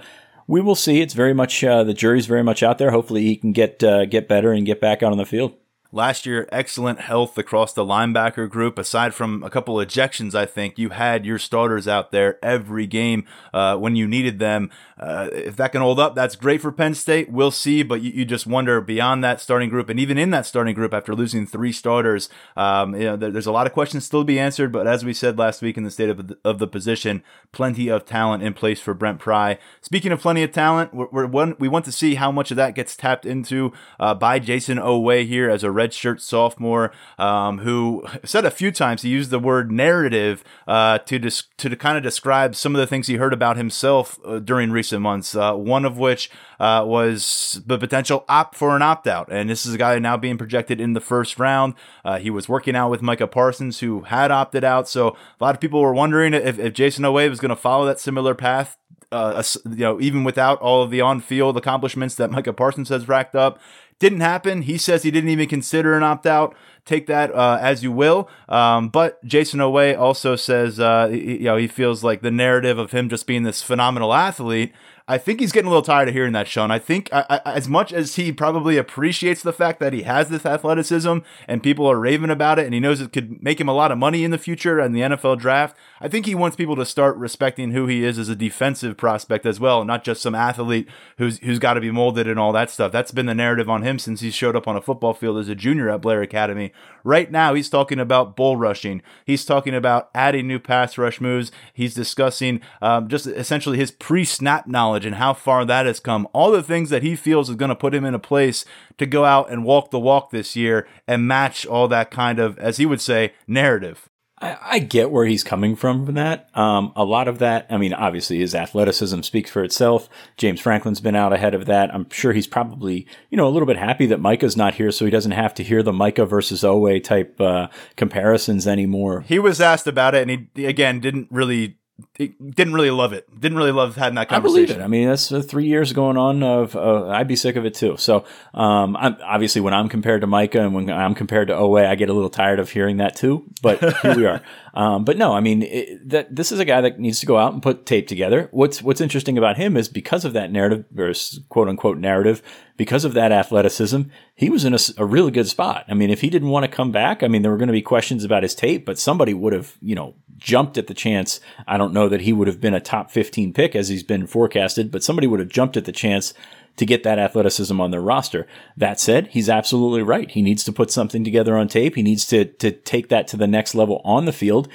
[0.48, 1.00] we will see.
[1.00, 2.90] It's very much uh, the jury's very much out there.
[2.90, 5.54] Hopefully, he can get uh, get better and get back out on the field.
[5.92, 8.78] Last year, excellent health across the linebacker group.
[8.78, 13.26] Aside from a couple ejections, I think you had your starters out there every game
[13.52, 14.70] uh, when you needed them.
[15.00, 17.28] Uh, if that can hold up, that's great for Penn State.
[17.28, 20.46] We'll see, but you, you, just wonder beyond that starting group, and even in that
[20.46, 24.04] starting group, after losing three starters, um, you know, there, there's a lot of questions
[24.04, 24.70] still to be answered.
[24.70, 27.88] But as we said last week in the state of the, of the position, plenty
[27.88, 29.58] of talent in place for Brent Pry.
[29.80, 32.56] Speaking of plenty of talent, we're, we're one, we want to see how much of
[32.58, 38.04] that gets tapped into uh, by Jayson Oweh here as a redshirt sophomore um, who
[38.24, 42.02] said a few times he used the word narrative uh, to dis- to kind of
[42.02, 45.34] describe some of the things he heard about himself uh, during recent months.
[45.34, 49.64] Uh, one of which uh, was the potential opt for an opt out, and this
[49.64, 51.74] is a guy now being projected in the first round.
[52.04, 55.54] Uh, he was working out with Micah Parsons, who had opted out, so a lot
[55.54, 58.76] of people were wondering if, if Jayson Oweh was going to follow that similar path
[59.12, 63.34] uh, you know, even without all of the on-field accomplishments that Micah Parsons has racked
[63.34, 63.58] up.
[64.00, 64.62] Didn't happen.
[64.62, 66.56] He says he didn't even consider an opt out.
[66.86, 68.28] Take that uh, as you will.
[68.48, 72.78] Um, but Jayson Oweh also says, uh, he, you know, he feels like the narrative
[72.78, 74.72] of him just being this phenomenal athlete
[75.10, 76.70] I think he's getting a little tired of hearing that, Sean.
[76.70, 80.28] I think I, I, as much as he probably appreciates the fact that he has
[80.28, 81.18] this athleticism
[81.48, 83.90] and people are raving about it, and he knows it could make him a lot
[83.90, 85.76] of money in the future and the NFL draft.
[86.00, 89.46] I think he wants people to start respecting who he is as a defensive prospect
[89.46, 90.86] as well, not just some athlete
[91.18, 92.92] who's who's got to be molded and all that stuff.
[92.92, 95.48] That's been the narrative on him since he showed up on a football field as
[95.48, 96.72] a junior at Blair Academy.
[97.02, 99.02] Right now, he's talking about bull rushing.
[99.24, 101.50] He's talking about adding new pass rush moves.
[101.74, 106.28] He's discussing um, just essentially his pre-snap knowledge knowledge and how far that has come.
[106.32, 108.64] All the things that he feels is going to put him in a place
[108.98, 112.58] to go out and walk the walk this year and match all that kind of,
[112.58, 114.08] as he would say, narrative.
[114.42, 116.48] I, I get where he's coming from from that.
[116.54, 120.08] Um, a lot of that, I mean, obviously his athleticism speaks for itself.
[120.38, 121.94] James Franklin's been out ahead of that.
[121.94, 125.04] I'm sure he's probably, you know, a little bit happy that Micah's not here so
[125.04, 129.22] he doesn't have to hear the Micah versus Oweh type uh, comparisons anymore.
[129.26, 131.79] He was asked about it and he, again, didn't really
[132.16, 133.28] didn't really love it.
[133.38, 134.62] Didn't really love having that conversation.
[134.62, 134.84] I believe it.
[134.84, 136.42] I mean, that's uh, three years going on.
[136.42, 137.96] Of uh, I'd be sick of it too.
[137.96, 141.86] So, um, I'm, obviously, when I'm compared to Micah and when I'm compared to Oweh,
[141.86, 143.44] I get a little tired of hearing that too.
[143.62, 144.42] But here we are.
[144.72, 147.36] Um, but no, I mean, it, that this is a guy that needs to go
[147.36, 148.48] out and put tape together.
[148.52, 151.12] What's What's interesting about him is because of that narrative, or
[151.48, 152.40] quote unquote narrative,
[152.76, 154.02] because of that athleticism,
[154.34, 155.84] he was in a, a, really good spot.
[155.88, 157.74] I mean, if he didn't want to come back, I mean, there were going to
[157.74, 161.40] be questions about his tape, but somebody would have, you know, jumped at the chance.
[161.66, 164.26] I don't know that he would have been a top 15 pick as he's been
[164.26, 166.34] forecasted, but somebody would have jumped at the chance
[166.76, 168.46] to get that athleticism on their roster.
[168.76, 170.30] That said, he's absolutely right.
[170.30, 171.94] He needs to put something together on tape.
[171.94, 174.68] He needs to, to take that to the next level on the field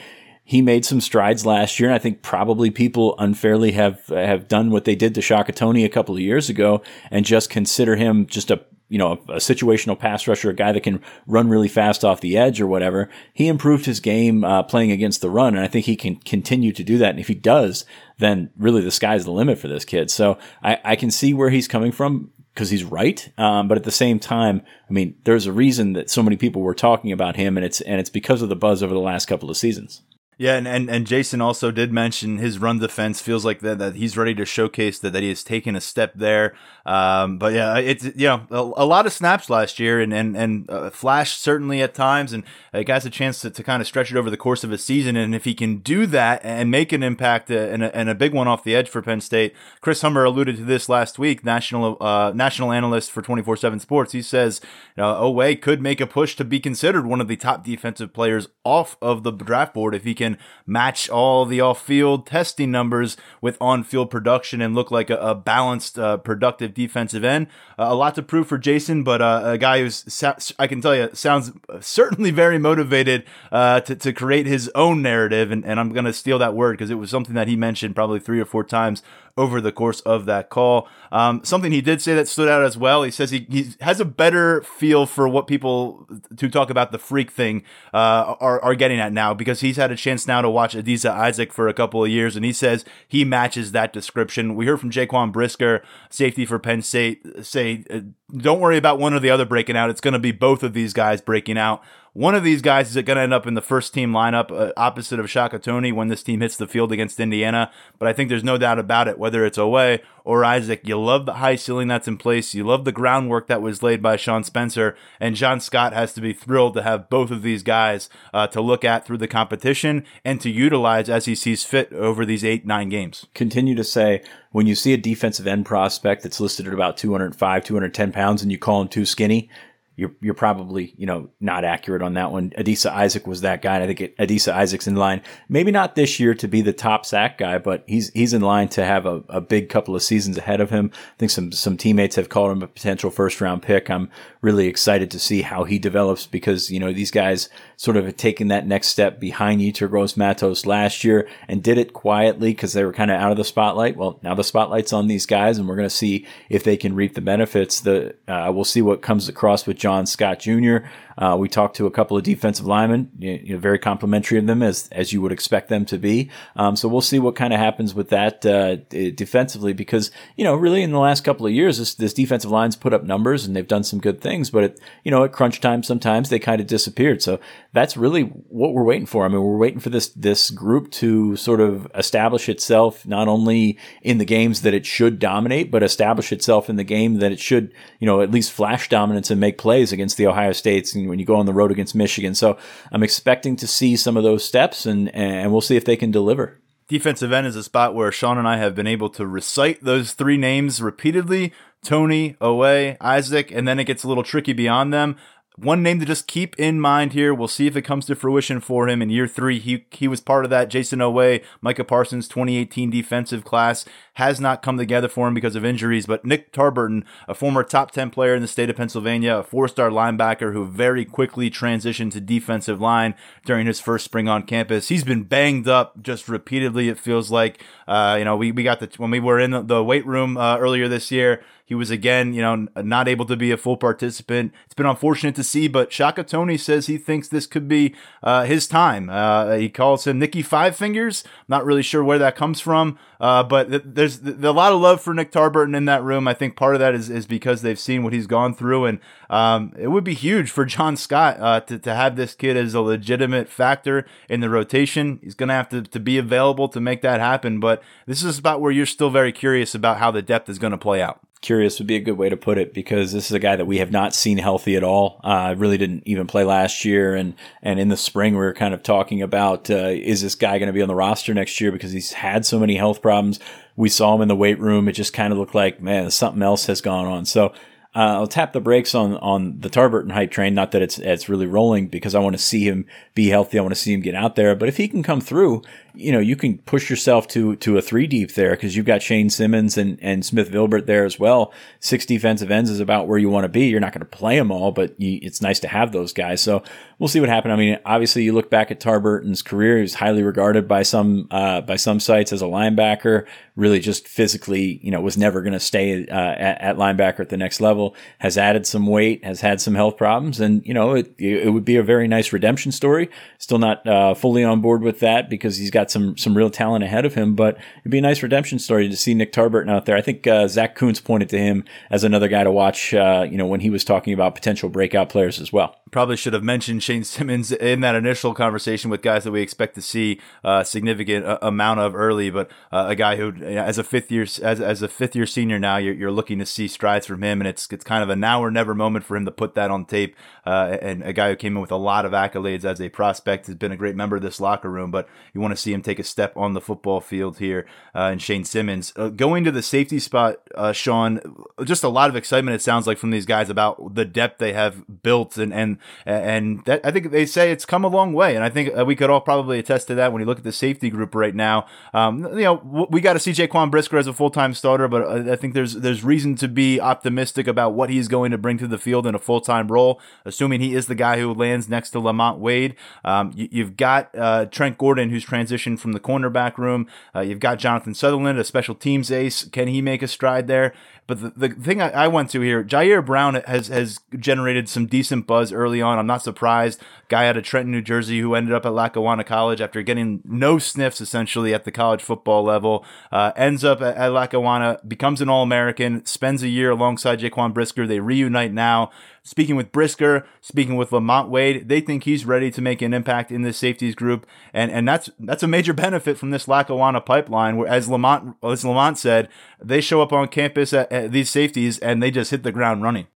[0.47, 4.69] he made some strides last year, and I think probably people unfairly have have done
[4.69, 8.28] what they did to Shaka Toney a couple of years ago and just consider him
[8.28, 11.67] just a you know a, a, situational pass rusher, a guy that can run really
[11.67, 13.10] fast off the edge or whatever.
[13.34, 16.71] He improved his game uh, playing against the run, and I think he can continue
[16.74, 17.12] to do that.
[17.12, 17.86] And if he does,
[18.17, 20.12] then really the sky's the limit for this kid.
[20.12, 23.30] So I, I can see where he's coming from because he's right.
[23.38, 26.62] Um, but at the same time, I mean, there's a reason that so many people
[26.62, 29.26] were talking about him, and it's and it's because of the buzz over the last
[29.26, 30.02] couple of seasons.
[30.38, 33.95] Yeah, and, and, and Jayson also did mention his run defense feels like that, that
[33.95, 36.54] he's ready to showcase that, that he has taken a step there.
[36.86, 40.36] Um, but yeah, it's you know a, a, lot of snaps last year and and
[40.36, 42.43] and uh, Flash certainly at times, and
[42.74, 44.78] uh, has a chance to, to kind of stretch it over the course of a
[44.78, 45.15] season.
[45.15, 48.15] And if he can do that and make an impact uh, and, a, and a
[48.15, 51.45] big one off the edge for Penn State, Chris Hummer alluded to this last week.
[51.45, 54.60] National uh, national analyst for twenty four seven Sports, he says
[54.98, 58.98] Oweh could make a push to be considered one of the top defensive players off
[59.02, 63.18] of the draft board if he can can match all the off field testing numbers
[63.42, 67.48] with on field production and look like a, a balanced, uh, productive defensive end.
[67.78, 70.24] Uh, a lot to prove for Jayson, but uh, a guy who's,
[70.60, 75.52] I can tell you, sounds certainly very motivated uh, to, to create his own narrative.
[75.52, 77.96] And, and I'm going to steal that word because it was something that he mentioned
[77.96, 79.04] probably three or four times
[79.38, 80.88] over the course of that call.
[81.12, 83.04] Um, something he did say that stood out as well.
[83.04, 86.08] He says he, he has a better feel for what people
[86.38, 89.92] to talk about the freak thing uh, are, are getting at now because he's had
[89.92, 92.86] a chance now to watch Adisa Isaac for a couple of years, and he says
[93.08, 94.56] he matches that description.
[94.56, 97.99] We heard from Jaquan Brisker, safety for Penn State, say, uh,
[98.38, 99.89] don't worry about one or the other breaking out.
[99.89, 101.84] It's going to be both of these guys breaking out.
[102.15, 104.71] One of these guys is going to end up in the first team lineup uh,
[104.78, 107.69] opposite of Shaka Toney when this team hits the field against Indiana.
[107.99, 111.25] But I think there's no doubt about it, whether it's Oweh or Isaac, you love
[111.25, 112.56] the high ceiling that's in place.
[112.56, 114.95] You love the groundwork that was laid by Sean Spencer.
[115.19, 118.62] And John Scott has to be thrilled to have both of these guys uh, to
[118.62, 122.65] look at through the competition and to utilize as he sees fit over these eight,
[122.65, 123.25] nine games.
[123.34, 124.23] Continue to say,
[124.54, 128.54] when you see a defensive end prospect that's listed at about 205, 210 pounds and
[128.54, 129.49] you call him too skinny,
[129.96, 132.52] you're you're probably you know not accurate on that one.
[132.52, 135.22] Adisa Isaac was that guy, and I think Adisa Isaac's in line.
[135.50, 138.68] Maybe not this year to be the top sack guy, but he's he's in line
[138.70, 140.92] to have a, a big couple of seasons ahead of him.
[140.94, 143.90] I think some some teammates have called him a potential first round pick.
[143.90, 144.10] I'm
[144.42, 148.18] really excited to see how he develops because you know these guys sort of have
[148.18, 152.84] taken that next step behind Gross Matos last year and did it quietly because they
[152.84, 153.96] were kind of out of the spotlight.
[153.96, 156.96] Well, now the spotlight's on these guys, and we're going to see if they can
[156.96, 157.80] reap the benefits.
[157.80, 160.78] The uh, we'll see what comes across with John Scott Jr.
[161.17, 164.62] Uh, we talked to a couple of defensive linemen, you know, very complimentary of them
[164.62, 166.30] as as you would expect them to be.
[166.56, 168.78] Um, so we'll see what kind of happens with that uh,
[169.15, 172.75] defensively because you know really in the last couple of years this, this defensive line's
[172.75, 175.62] put up numbers and they've done some good things, but it, you know at crunch
[175.62, 177.21] time sometimes they kind of disappeared.
[177.21, 177.39] So
[177.71, 179.25] that's really what we're waiting for.
[179.25, 183.78] I mean we're waiting for this this group to sort of establish itself not only
[184.01, 187.39] in the games that it should dominate, but establish itself in the game that it
[187.39, 191.05] should you know at least flash dominance and make plays against the Ohio States and
[191.10, 192.36] when you go on the road against Michigan.
[192.36, 192.58] So
[192.91, 196.12] I'm expecting to see some of those steps, and and we'll see if they can
[196.12, 196.60] deliver.
[196.88, 200.13] Defensive end is a spot where Sean and I have been able to recite those
[200.13, 201.52] three names repeatedly.
[201.84, 205.18] Toney, Oweh, Isaac, and then it gets a little tricky beyond them
[205.58, 207.34] one name to just keep in mind here.
[207.34, 209.60] We'll see if it comes to fruition for him in year three.
[209.60, 213.86] He he was part of that Jayson Oweh, Micah Parsons 2018 defensive class.
[214.15, 217.91] Has not come together for him because of injuries, but Nick Tarburton, a former top
[217.91, 222.22] 10 player in the state of Pennsylvania, a four-star linebacker who very quickly transitioned to
[222.22, 223.13] defensive line
[223.44, 224.88] during his first spring on campus.
[224.88, 226.88] He's been banged up just repeatedly.
[226.88, 229.84] It feels like, uh, you know, we, we got the, when we were in the
[229.84, 233.51] weight room uh, earlier this year, he was again, you know, not able to be
[233.51, 234.54] a full participant.
[234.65, 238.43] It's been unfortunate to see, but Shaka Toney says he thinks this could be uh,
[238.45, 239.10] his time.
[239.10, 241.23] Uh, he calls him Nicky Five Fingers.
[241.47, 244.80] Not really sure where that comes from, uh, but th- there's, th- a lot of
[244.80, 246.28] love for Nick Tarburton in that room.
[246.28, 248.99] I think part of that is, is because they've seen what he's gone through, and
[249.32, 252.75] um, it would be huge for John Scott uh, to, to have this kid as
[252.75, 255.19] a legitimate factor in the rotation.
[255.23, 258.38] He's going to have to, to be available to make that happen, but this is
[258.38, 261.21] about where you're still very curious about how the depth is going to play out
[261.46, 263.66] curious would be a good way to put it because this is a guy that
[263.66, 265.22] we have not seen healthy at all.
[265.24, 268.74] Uh, really didn't even play last year, and and in the spring we were kind
[268.74, 271.72] of talking about uh, is this guy going to be on the roster next year
[271.72, 273.40] because he's had so many health problems.
[273.76, 276.42] We saw him in the weight room; it just kind of looked like man, something
[276.42, 277.26] else has gone on.
[277.26, 277.54] So.
[277.98, 280.54] Uh, I'll tap the brakes on on the Tarburton hype train.
[280.54, 283.58] Not that it's it's really rolling because I want to see him be healthy.
[283.58, 284.54] I want to see him get out there.
[284.54, 285.62] But if he can come through,
[285.96, 289.02] you know, you can push yourself to to a three deep there because you've got
[289.02, 291.54] Shane Simmons and and Smith Vilbert there as well.
[291.80, 293.68] Six defensive ends is about where you want to be.
[293.68, 296.42] You're not going to play them all, but you, it's nice to have those guys.
[296.42, 296.64] So
[297.00, 297.54] we'll see what happens.
[297.54, 301.62] I mean, obviously, you look back at Tarburton's career; he's highly regarded by some uh,
[301.62, 303.26] by some sites as a linebacker.
[303.56, 307.30] Really, just physically, you know, was never going to stay uh, at, at, linebacker at
[307.30, 307.96] the next level.
[308.20, 311.66] Has added some weight, has had some health problems, and you know, it it would
[311.66, 313.10] be a very nice redemption story.
[313.38, 316.50] Still not uh, fully on board with that because he's got got some some real
[316.50, 317.36] talent ahead of him.
[317.36, 319.95] But it'd be a nice redemption story to see Nick Tarburton out there.
[319.95, 322.93] I think uh, Zach Kuntz pointed to him as another guy to watch.
[322.93, 325.76] Uh, you know, when he was talking about potential breakout players as well.
[325.91, 329.76] Probably should have mentioned Shane Simmons in that initial conversation with guys that we expect
[329.76, 332.30] to see a uh, significant uh, amount of early.
[332.30, 335.60] But uh, a guy who, as a fifth year as, as a fifth year senior
[335.60, 338.15] now, you're, you're looking to see strides from him, and it's it's kind of a
[338.15, 340.15] now or never moment for him to put that on tape.
[340.45, 343.56] And a guy who came in with a lot of accolades as a prospect has
[343.56, 344.91] been a great member of this locker room.
[344.91, 347.66] But you want to see him take a step on the football field here.
[347.94, 351.22] Uh, and Shane Simmons uh, going to the safety spot, uh, Sean.
[351.64, 352.56] Just a lot of excitement.
[352.56, 356.64] It sounds like from these guys about the depth they have built, and and and
[356.66, 358.36] that I think they say it's come a long way.
[358.36, 360.44] And I think uh, we could all probably attest to that when you look at
[360.44, 361.68] the safety group right now.
[361.94, 365.04] Um, you know, we got to see Jaquan Brisker as a full time starter, but
[365.04, 368.58] uh, I think there's there's reason to be optimistic about what he's going to bring
[368.58, 371.70] to the field in a full time role, assuming he is the guy who lands
[371.70, 372.76] next to Lamont Wade.
[373.04, 375.26] Um, you, have got uh, Trent Gordon, who's
[375.75, 376.88] from the cornerback room.
[377.15, 379.45] Uh, you've got Jonathan Sutherland, a special teams ace.
[379.45, 380.73] Can he make a stride there?
[381.08, 384.88] But the, the thing I, I went to here, Jair Brown has has generated some
[384.88, 386.00] decent buzz early on.
[386.00, 386.82] I'm not surprised.
[387.08, 390.58] Guy out of Trenton, New Jersey, who ended up at Lackawanna College after getting no
[390.58, 395.30] sniffs essentially at the college football level, uh, ends up at, at Lackawanna, becomes an
[395.30, 397.86] All American, spends a year alongside Jaquan Brisker.
[397.86, 398.89] They reunite now.
[399.22, 403.32] Speaking with Brisker, speaking with Lamont Wade, they think he's ready to make an impact
[403.32, 407.58] in this safeties group, and and that's that's a major benefit from this Lackawanna pipeline.
[407.58, 409.28] Where, as Lamont as Lamont said,
[409.60, 412.82] they show up on campus at, at these safeties and they just hit the ground
[412.82, 413.08] running.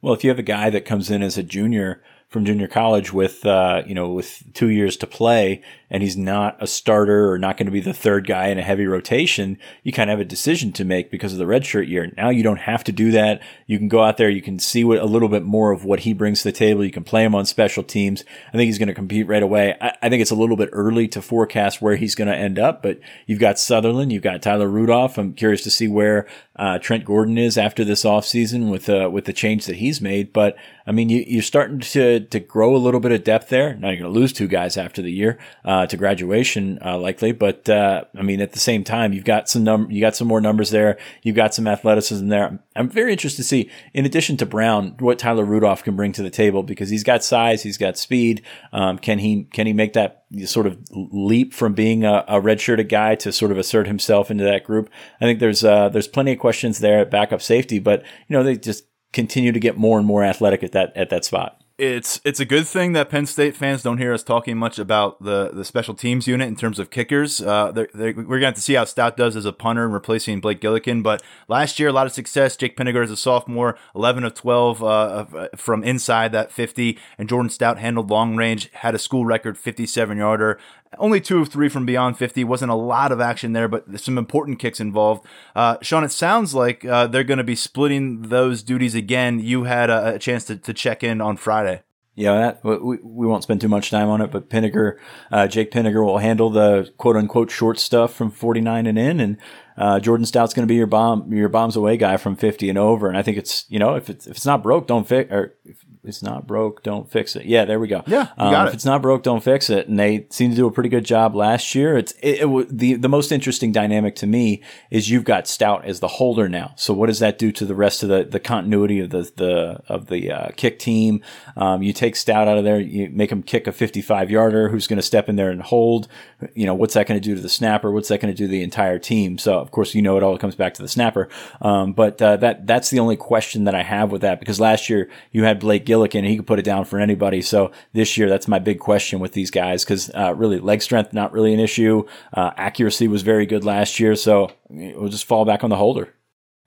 [0.00, 3.12] Well, if you have a guy that comes in as a junior from junior college
[3.12, 7.38] with uh, you know with two years to play, and he's not a starter or
[7.38, 10.26] not going to be the third guy in a heavy rotation, you kind of have
[10.26, 12.12] a decision to make because of the redshirt year.
[12.16, 13.40] Now you don't have to do that.
[13.66, 16.00] You can go out there, you can see what a little bit more of what
[16.00, 16.84] he brings to the table.
[16.84, 18.24] You can play him on special teams.
[18.48, 19.76] I think he's going to compete right away.
[19.80, 22.58] I, I think it's a little bit early to forecast where he's going to end
[22.58, 25.18] up, but you've got Sutherland, you've got Tyler Rudolph.
[25.18, 29.24] I'm curious to see where uh, Trent Gordon is after this offseason with uh, with
[29.26, 30.32] the change that he's made.
[30.32, 33.74] But I mean, you, are starting to to grow a little bit of depth there.
[33.74, 37.32] Now you're going to lose two guys after the year uh, to graduation, uh, likely.
[37.32, 40.28] But uh, I mean, at the same time, you've got some num- you got some
[40.28, 40.98] more numbers there.
[41.22, 42.58] You've got some athleticism there.
[42.76, 46.22] I'm very interested to see, in addition to Brown, what Tyler Rudolph can bring to
[46.22, 48.42] the table because he's got size, he's got speed.
[48.72, 52.88] Um, can he can he make that sort of leap from being a, a redshirted
[52.88, 54.90] guy to sort of assert himself into that group?
[55.20, 58.42] I think there's uh, there's plenty of questions there at backup safety, but you know
[58.42, 62.20] they just continue to get more and more athletic at that at that spot it's
[62.24, 65.50] it's a good thing that Penn State fans don't hear us talking much about the,
[65.52, 67.40] the special teams unit in terms of kickers.
[67.40, 70.40] Uh, they're, they're, we're going to see how Stout does as a punter and replacing
[70.40, 71.04] Blake Gillikin.
[71.04, 72.56] But last year, a lot of success.
[72.56, 76.98] Jake Pinegar as a sophomore, 11 of 12 uh, from inside that 50.
[77.16, 80.58] And Jordan Stout handled long range, had a school record 57 yarder.
[80.98, 82.44] Only two of three from beyond 50.
[82.44, 85.26] Wasn't a lot of action there, but some important kicks involved.
[85.54, 89.38] Uh, Sean, it sounds like uh, they're going to be splitting those duties again.
[89.40, 91.82] You had a, a chance to, to check in on Friday.
[92.18, 94.98] Yeah, that, we, we won't spend too much time on it, but Pinegar,
[95.30, 99.36] uh, Jake Pinegar will handle the quote unquote short stuff from 49 and in, and
[99.76, 102.76] uh, Jordan Stout's going to be your bomb, your bombs away guy from 50 and
[102.76, 103.06] over.
[103.06, 105.54] And I think it's, you know, if it's, if it's not broke, don't fix, or
[105.64, 107.44] if, it's not broke, don't fix it.
[107.46, 108.02] Yeah, there we go.
[108.06, 109.88] Yeah, um, If it's not broke, don't fix it.
[109.88, 111.96] And they seem to do a pretty good job last year.
[111.96, 116.00] It's it, it, the the most interesting dynamic to me is you've got Stout as
[116.00, 116.72] the holder now.
[116.76, 119.80] So what does that do to the rest of the the continuity of the the
[119.88, 121.22] of the uh, kick team?
[121.56, 124.68] Um, you take Stout out of there, you make him kick a 55 yarder.
[124.68, 126.08] Who's going to step in there and hold?
[126.54, 127.90] You know, what's that going to do to the snapper?
[127.90, 129.38] What's that going to do to the entire team?
[129.38, 131.28] So of course, you know, it all comes back to the snapper.
[131.60, 134.88] Um, but uh, that that's the only question that I have with that because last
[134.88, 137.42] year you had Blake Gillikin he could put it down for anybody.
[137.42, 141.12] So this year, that's my big question with these guys because uh, really leg strength
[141.12, 142.04] not really an issue.
[142.32, 146.14] Uh, accuracy was very good last year, so we'll just fall back on the holder.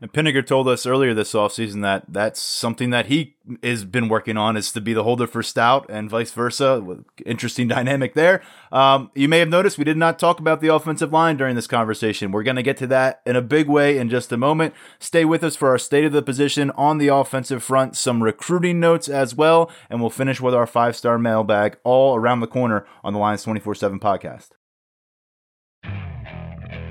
[0.01, 4.35] And Pinegar told us earlier this offseason that that's something that he has been working
[4.35, 7.03] on is to be the holder for Stout and vice versa.
[7.23, 8.41] Interesting dynamic there.
[8.71, 11.67] Um, you may have noticed we did not talk about the offensive line during this
[11.67, 12.31] conversation.
[12.31, 14.73] We're going to get to that in a big way in just a moment.
[14.97, 18.79] Stay with us for our state of the position on the offensive front, some recruiting
[18.79, 22.87] notes as well, and we'll finish with our five star mailbag all around the corner
[23.03, 24.49] on the Lions 24 7 podcast.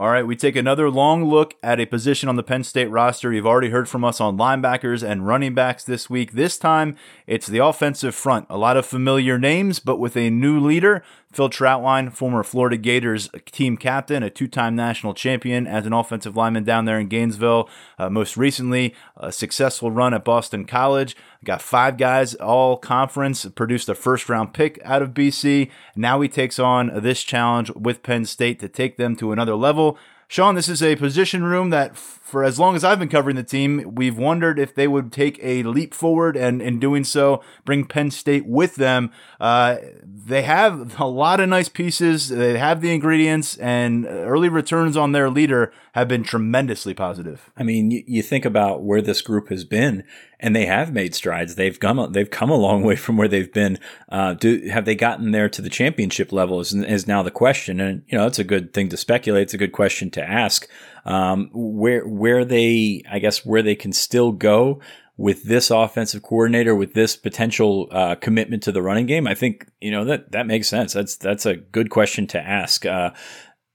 [0.00, 3.34] All right, we take another long look at a position on the Penn State roster.
[3.34, 6.32] You've already heard from us on linebackers and running backs this week.
[6.32, 6.96] This time,
[7.26, 8.46] it's the offensive front.
[8.48, 11.02] A lot of familiar names, but with a new leader.
[11.30, 16.34] Phil Trautwein, former Florida Gators team captain, a two time national champion as an offensive
[16.34, 17.68] lineman down there in Gainesville.
[17.98, 21.14] Uh, most recently, a successful run at Boston College.
[21.42, 25.70] Got five guys all conference, produced a first round pick out of BC.
[25.96, 29.98] Now he takes on this challenge with Penn State to take them to another level.
[30.30, 33.42] Sean, this is a position room that, for as long as I've been covering the
[33.42, 37.84] team, we've wondered if they would take a leap forward and, in doing so, bring
[37.84, 39.10] Penn State with them.
[39.40, 42.28] Uh, they have a lot of nice pieces.
[42.28, 47.50] They have the ingredients, and early returns on their leader have been tremendously positive.
[47.56, 50.04] I mean, you, you think about where this group has been,
[50.40, 51.54] and they have made strides.
[51.54, 53.78] They've come they've come a long way from where they've been.
[54.08, 56.60] Uh, do have they gotten there to the championship level?
[56.60, 59.42] Is, is now the question, and you know it's a good thing to speculate.
[59.44, 60.66] It's a good question to ask.
[61.04, 64.80] Um, where where they, I guess, where they can still go
[65.16, 69.66] with this offensive coordinator, with this potential uh, commitment to the running game, I think
[69.80, 70.94] you know that that makes sense.
[70.94, 72.86] That's that's a good question to ask.
[72.86, 73.10] Uh,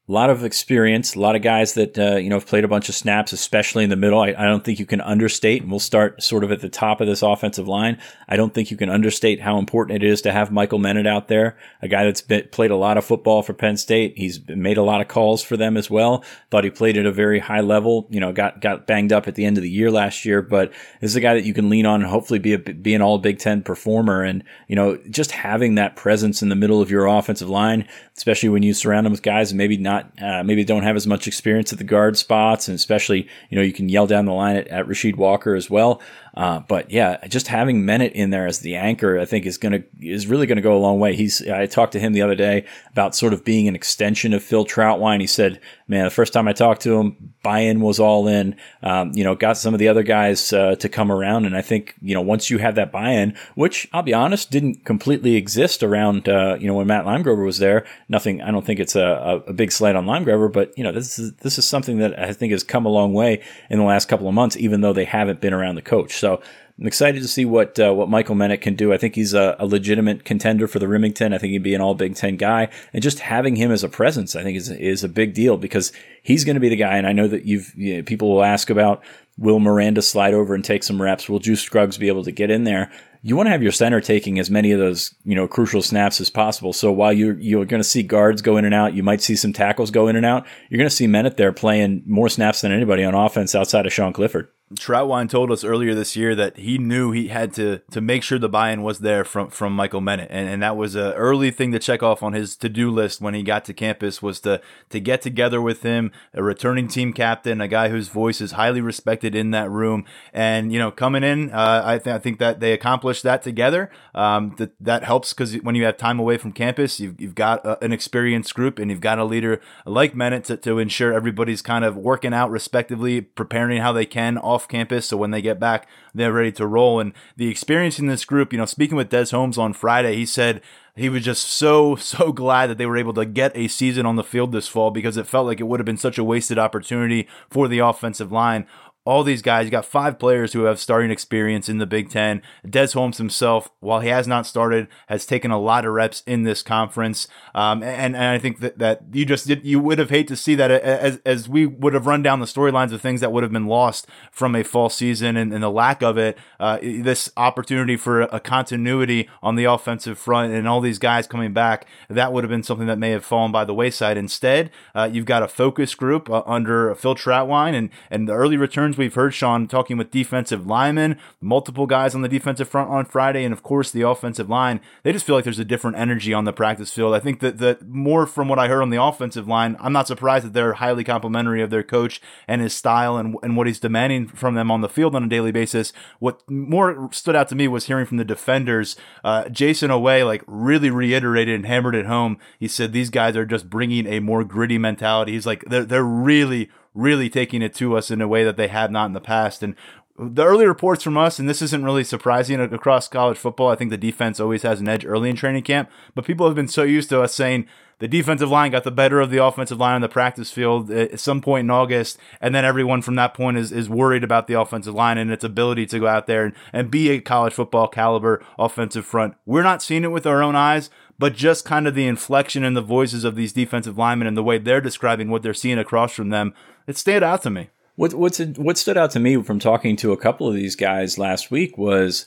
[0.07, 2.67] a lot of experience, a lot of guys that uh, you know have played a
[2.67, 4.19] bunch of snaps, especially in the middle.
[4.19, 7.01] I, I, don't think you can understate, and we'll start sort of at the top
[7.01, 7.97] of this offensive line.
[8.29, 11.27] I don't think you can understate how important it is to have Michael Menet out
[11.27, 14.13] there, a guy that's been, played a lot of football for Penn State.
[14.15, 16.23] He's made a lot of calls for them as well.
[16.51, 18.05] Thought he played at a very high level.
[18.11, 20.71] You know, got got banged up at the end of the year last year, but
[21.01, 23.01] this is a guy that you can lean on and hopefully be a be an
[23.01, 24.21] All Big Ten performer.
[24.21, 28.49] And you know, just having that presence in the middle of your offensive line, especially
[28.49, 31.27] when you surround them with guys and maybe not uh, maybe don't have as much
[31.27, 34.55] experience at the guard spots, and especially you know you can yell down the line
[34.55, 36.01] at, at Rasheed Walker as well.
[36.35, 39.83] Uh, but yeah, just having Menet in there as the anchor, I think is gonna
[39.99, 41.15] is really gonna go a long way.
[41.15, 44.43] He's I talked to him the other day about sort of being an extension of
[44.43, 45.21] Phil Trautwein.
[45.21, 48.55] He said, "Man, the first time I talked to him, buy-in was all in.
[48.81, 51.61] Um, you know, got some of the other guys uh, to come around, and I
[51.61, 55.83] think you know once you have that buy-in, which I'll be honest, didn't completely exist
[55.83, 57.85] around uh, you know when Matt Limegrover was there.
[58.09, 58.41] Nothing.
[58.41, 61.33] I don't think it's a, a, big slight on Limegrover, but you know this is
[61.37, 64.27] this is something that I think has come a long way in the last couple
[64.27, 66.13] of months, even though they haven't been around the coach.
[66.17, 66.41] So
[66.77, 68.91] I'm excited to see what uh, what Michael Menet can do.
[68.91, 71.33] I think he's a, a, legitimate contender for the Remington.
[71.33, 73.87] I think he'd be an All Big Ten guy, and just having him as a
[73.87, 76.97] presence, I think is is a big deal because he's going to be the guy.
[76.97, 79.01] And I know that you've you know, people will ask about
[79.37, 81.29] will Miranda slide over and take some reps?
[81.29, 82.91] Will Juice Scruggs be able to get in there?
[83.21, 86.19] You want to have your center taking as many of those you know crucial snaps
[86.19, 86.73] as possible.
[86.73, 89.37] So while you you're going to see guards go in and out, you might see
[89.37, 90.45] some tackles go in and out.
[90.69, 93.93] You're going to see Menet there playing more snaps than anybody on offense outside of
[93.93, 94.49] Sean Clifford.
[94.73, 98.39] Trautwein told us earlier this year that he knew he had to to make sure
[98.39, 101.71] the buy-in was there from from Michael Menet, and, and that was an early thing
[101.71, 104.59] to check off on his to-do list when he got to campus was to
[104.89, 108.81] to get together with him, a returning team captain, a guy whose voice is highly
[108.81, 110.03] respected in that room,
[110.33, 113.91] and you know coming in, uh, I think I think that they accomplished that together.
[114.15, 117.63] Um, that that helps because when you have time away from campus, you've you've got
[117.67, 121.61] a, an experienced group and you've got a leader like Menet to, to ensure everybody's
[121.61, 125.07] kind of working out respectively, preparing how they can off campus.
[125.07, 126.99] So when they get back, they're ready to roll.
[126.99, 130.25] And the experience in this group, you know, speaking with Des Holmes on Friday, he
[130.25, 130.61] said
[130.95, 134.15] he was just so, so glad that they were able to get a season on
[134.15, 136.57] the field this fall because it felt like it would have been such a wasted
[136.57, 138.65] opportunity for the offensive line
[139.05, 139.65] all these guys.
[139.65, 142.41] You got five players who have starting experience in the Big Ten.
[142.67, 146.41] Des Holmes himself, while he has not started, has taken a lot of reps in
[146.43, 147.27] this conference.
[147.53, 150.35] Um, and, and I think that, that you just did, you would have hate to
[150.35, 153.43] see that as, as we would have run down the storylines of things that would
[153.43, 156.37] have been lost from a fall season and, and the lack of it.
[156.59, 161.53] Uh, this opportunity for a continuity on the offensive front and all these guys coming
[161.53, 164.17] back, that would have been something that may have fallen by the wayside.
[164.17, 168.57] Instead, uh, you've got a focus group uh, under Phil Trautwein and, and the early
[168.57, 173.05] returns We've heard Sean talking with defensive linemen, multiple guys on the defensive front on
[173.05, 174.81] Friday, and of course the offensive line.
[175.03, 177.13] They just feel like there's a different energy on the practice field.
[177.13, 180.07] I think that, that more from what I heard on the offensive line, I'm not
[180.07, 183.79] surprised that they're highly complimentary of their coach and his style and, and what he's
[183.79, 185.93] demanding from them on the field on a daily basis.
[186.19, 188.95] What more stood out to me was hearing from the defenders.
[189.23, 192.37] Uh, Jayson Oweh like really reiterated and hammered it home.
[192.59, 195.33] He said these guys are just bringing a more gritty mentality.
[195.33, 198.69] He's like they're they're really really taking it to us in a way that they
[198.69, 199.61] have not in the past.
[199.61, 199.75] And
[200.17, 203.91] the early reports from us, and this isn't really surprising across college football, I think
[203.91, 206.83] the defense always has an edge early in training camp, but people have been so
[206.83, 207.67] used to us saying
[207.99, 211.19] the defensive line got the better of the offensive line on the practice field at
[211.19, 214.53] some point in August, and then everyone from that point is, is worried about the
[214.53, 217.87] offensive line and its ability to go out there and, and be a college football
[217.87, 219.35] caliber offensive front.
[219.45, 222.73] We're not seeing it with our own eyes, but just kind of the inflection in
[222.73, 226.13] the voices of these defensive linemen and the way they're describing what they're seeing across
[226.13, 226.53] from them,
[226.87, 227.69] it stood out to me.
[227.95, 231.17] What what's what stood out to me from talking to a couple of these guys
[231.17, 232.25] last week was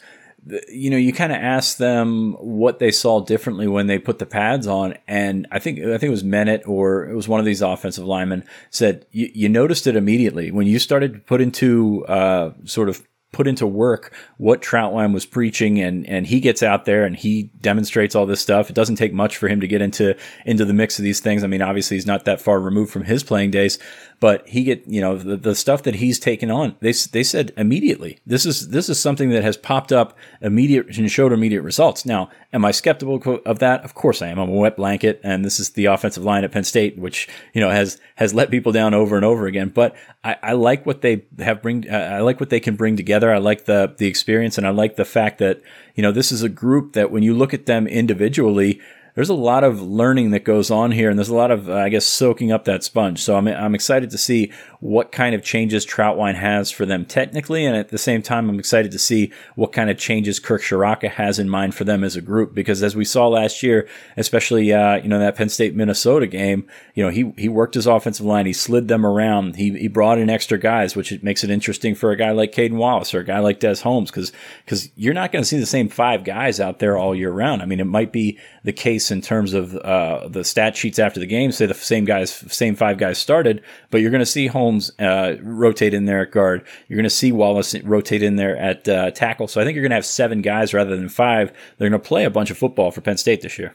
[0.68, 4.26] you know, you kind of asked them what they saw differently when they put the
[4.26, 7.46] pads on, and I think I think it was Menet or it was one of
[7.46, 12.52] these offensive linemen said you, noticed it immediately when you started to put into uh,
[12.64, 17.04] sort of put into work what Trautwein was preaching and and he gets out there
[17.04, 18.70] and he demonstrates all this stuff.
[18.70, 20.16] It doesn't take much for him to get into
[20.46, 21.44] into the mix of these things.
[21.44, 23.78] I mean, obviously he's not that far removed from his playing days,
[24.20, 26.76] but he get you know the, the stuff that he's taken on.
[26.80, 31.10] They they said immediately this is this is something that has popped up immediate and
[31.10, 32.04] showed immediate results.
[32.04, 33.84] Now, am I skeptical of that?
[33.84, 34.38] Of course I am.
[34.38, 37.60] I'm a wet blanket, and this is the offensive line at Penn State, which you
[37.60, 39.68] know has has let people down over and over again.
[39.68, 39.94] But
[40.24, 41.90] I, I like what they have bring.
[41.90, 43.32] I like what they can bring together.
[43.32, 45.62] I like the the experience, and I like the fact that
[45.94, 48.80] you know this is a group that when you look at them individually
[49.14, 51.74] there's a lot of learning that goes on here, and there's a lot of, uh,
[51.74, 53.20] I guess, soaking up that sponge.
[53.20, 57.64] So I'm, I'm excited to see what kind of changes Trautwein has for them technically,
[57.64, 61.10] and at the same time, I'm excited to see what kind of changes Kirk Ciarrocca
[61.10, 62.54] has in mind for them as a group.
[62.54, 66.66] Because as we saw last year, especially uh, you know that Penn State Minnesota game,
[66.94, 70.18] you know he he worked his offensive line, he slid them around, he he brought
[70.18, 73.24] in extra guys, which makes it interesting for a guy like Caedan Wallace or a
[73.24, 74.32] guy like Des Holmes, because
[74.64, 77.62] because you're not going to see the same five guys out there all year round.
[77.62, 81.20] I mean, it might be the case in terms of uh, the stat sheets after
[81.20, 84.46] the game say the same guys, same five guys started, but you're going to see
[84.46, 86.66] Holmes uh, rotate in there at guard.
[86.88, 89.48] You're going to see Wallace rotate in there at uh, tackle.
[89.48, 91.52] So I think you're going to have seven guys rather than five.
[91.76, 93.74] They're going to play a bunch of football for Penn State this year.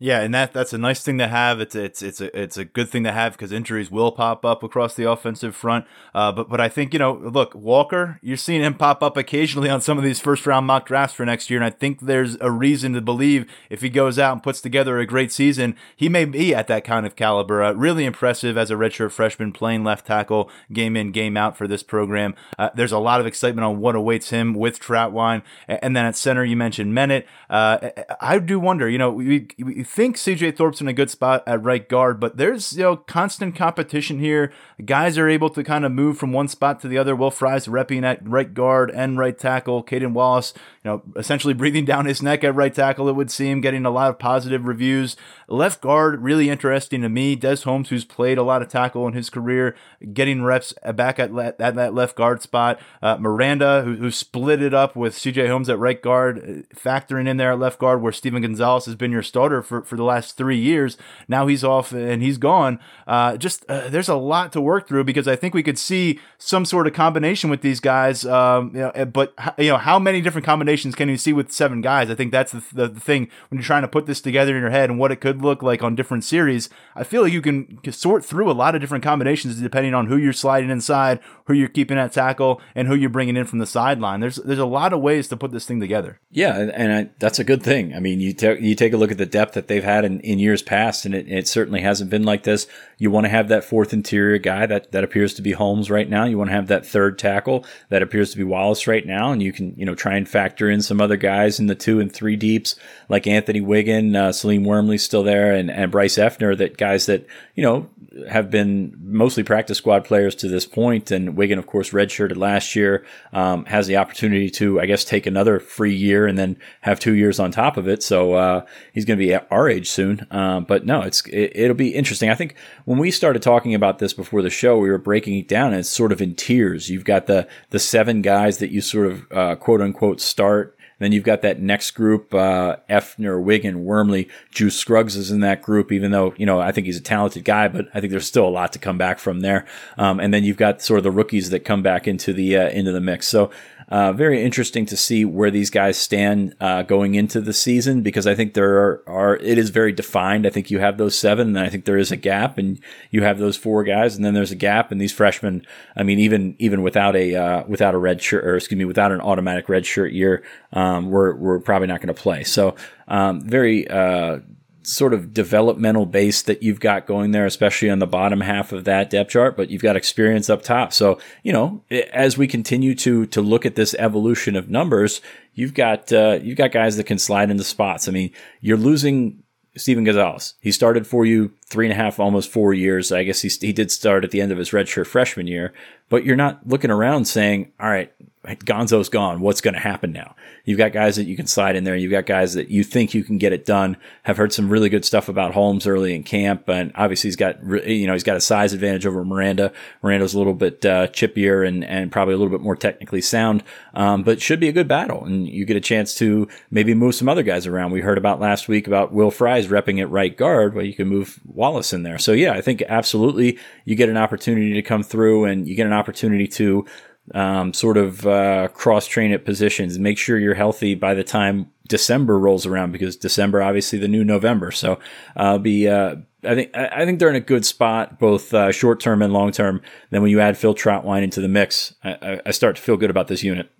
[0.00, 1.60] Yeah, and that that's a nice thing to have.
[1.60, 4.62] It's it's it's a it's a good thing to have because injuries will pop up
[4.64, 5.86] across the offensive front.
[6.12, 9.70] Uh, but but I think you know, look, Walker, you're seeing him pop up occasionally
[9.70, 12.36] on some of these first round mock drafts for next year, and I think there's
[12.40, 16.08] a reason to believe if he goes out and puts together a great season, he
[16.08, 17.62] may be at that kind of caliber.
[17.62, 21.68] Uh, really impressive as a redshirt freshman playing left tackle, game in game out for
[21.68, 22.34] this program.
[22.58, 26.16] Uh, there's a lot of excitement on what awaits him with Trautwein, and then at
[26.16, 27.24] center you mentioned Menet.
[27.48, 27.90] Uh,
[28.20, 31.62] I do wonder, you know, we, we think CJ Thorpe's in a good spot at
[31.62, 34.52] right guard, but there's you know constant competition here.
[34.84, 37.14] Guys are able to kind of move from one spot to the other.
[37.14, 39.82] Will Fries repping at right guard and right tackle.
[39.82, 43.08] Caedan Wallace, you know, essentially breathing down his neck at right tackle.
[43.08, 45.16] It would seem getting a lot of positive reviews.
[45.48, 47.36] Left guard, really interesting to me.
[47.36, 49.76] Des Holmes, who's played a lot of tackle in his career,
[50.12, 52.80] getting reps back at, at that left guard spot.
[53.02, 57.36] Uh, Miranda, who, who split it up with CJ Holmes at right guard, factoring in
[57.36, 60.36] there at left guard where Stephen Gonzalez has been your starter for, for the last
[60.36, 60.96] three years.
[61.28, 62.78] Now he's off and he's gone.
[63.06, 66.20] Uh, just uh, there's a lot to work through because I think we could see
[66.38, 68.24] some sort of combination with these guys.
[68.24, 71.52] Um, you know, eh, but you know, how many different combinations can you see with
[71.52, 72.10] seven guys?
[72.10, 74.62] I think that's the, the, the thing when you're trying to put this together in
[74.62, 76.68] your head and what it could look like on different series.
[76.94, 80.16] I feel like you can sort through a lot of different combinations depending on who
[80.16, 83.66] you're sliding inside, who you're keeping at tackle, and who you're bringing in from the
[83.66, 84.20] sideline.
[84.20, 86.20] There's there's a lot of ways to put this thing together.
[86.30, 87.94] Yeah, and I, that's a good thing.
[87.94, 90.20] I mean, you take you take a look at the depth that they've had in,
[90.20, 92.66] in years past, and it, it certainly hasn't been like this.
[92.98, 96.08] You want to have that fourth interior guy that that appears to be Holmes right
[96.08, 96.24] now.
[96.24, 99.42] You want to have that third tackle that appears to be Wallace right now, and
[99.42, 102.12] you can you know try and factor in some other guys in the two and
[102.12, 102.76] three deeps
[103.08, 106.56] like Anthony Whigan, uh, Salim Wormley still there, and, and Bryce Effner.
[106.56, 107.88] That guys that you know
[108.28, 111.10] have been mostly practice squad players to this point.
[111.10, 115.26] and Whigan, of course, redshirted last year, um, has the opportunity to, I guess, take
[115.26, 118.02] another free year and then have two years on top of it.
[118.02, 120.26] So uh, he's going to be our age soon.
[120.30, 122.28] Uh, but no, it's it, will be interesting.
[122.28, 125.48] I think when we started talking about this before the show, we were breaking it
[125.48, 126.90] down, and it's sort of in tiers.
[126.90, 131.12] You've got the the seven guys that you sort of uh, quote unquote start then
[131.12, 134.28] you've got that next group, uh, Effner, Whigan, Wormley.
[134.50, 137.44] Juice Scruggs is in that group, even though, you know, I think he's a talented
[137.44, 139.66] guy, but I think there's still a lot to come back from there.
[139.98, 142.68] Um, and then you've got sort of the rookies that come back into the, uh,
[142.70, 143.26] into the mix.
[143.26, 143.50] So
[143.88, 148.26] uh, very interesting to see where these guys stand uh, going into the season because
[148.26, 150.46] I think there are, are, it is very defined.
[150.46, 152.80] I think you have those seven, and I think there is a gap, and
[153.10, 155.66] you have those four guys, and then there's a gap, and these freshmen.
[155.96, 159.12] I mean, even even without a uh, without a red shirt, or excuse me, without
[159.12, 162.44] an automatic red shirt year, um, we're we're probably not going to play.
[162.44, 162.76] So
[163.08, 164.38] um, very uh,
[164.86, 168.84] sort of developmental base that you've got going there, especially on the bottom half of
[168.84, 170.92] that depth chart, but you've got experience up top.
[170.92, 171.82] So, you know,
[172.12, 175.20] as we continue to, to look at this evolution of numbers,
[175.54, 178.08] you've got, uh, you've got guys that can slide into spots.
[178.08, 178.30] I mean,
[178.60, 179.42] you're losing
[179.76, 180.54] Stephen Gonzalez.
[180.60, 183.10] He started for you three and a half, almost four years.
[183.10, 185.72] I guess he, he did start at the end of his redshirt freshman year,
[186.08, 188.12] but you're not looking around saying, all right,
[188.44, 189.40] Gonzo's gone.
[189.40, 190.34] What's going to happen now?
[190.66, 191.96] You've got guys that you can slide in there.
[191.96, 193.96] You've got guys that you think you can get it done.
[194.24, 197.62] Have heard some really good stuff about Holmes early in camp, and obviously he's got
[197.86, 199.72] you know he's got a size advantage over Miranda.
[200.02, 203.62] Miranda's a little bit uh, chippier and and probably a little bit more technically sound,
[203.94, 205.24] um, but should be a good battle.
[205.24, 207.92] And you get a chance to maybe move some other guys around.
[207.92, 210.74] We heard about last week about Will Fries repping at right guard.
[210.74, 212.18] Well, you can move Wallace in there.
[212.18, 215.86] So yeah, I think absolutely you get an opportunity to come through, and you get
[215.86, 216.84] an opportunity to
[217.32, 219.98] um, sort of uh, cross train at positions.
[219.98, 224.24] Make sure you're healthy by the time December rolls around because December obviously the new
[224.24, 224.70] November.
[224.70, 224.98] So
[225.36, 225.88] I'll be.
[225.88, 226.16] Uh,
[226.46, 229.50] I think I think they're in a good spot, both uh, short term and long
[229.50, 229.80] term.
[230.10, 233.08] Then when you add Phil Trautwein into the mix, I, I start to feel good
[233.08, 233.70] about this unit.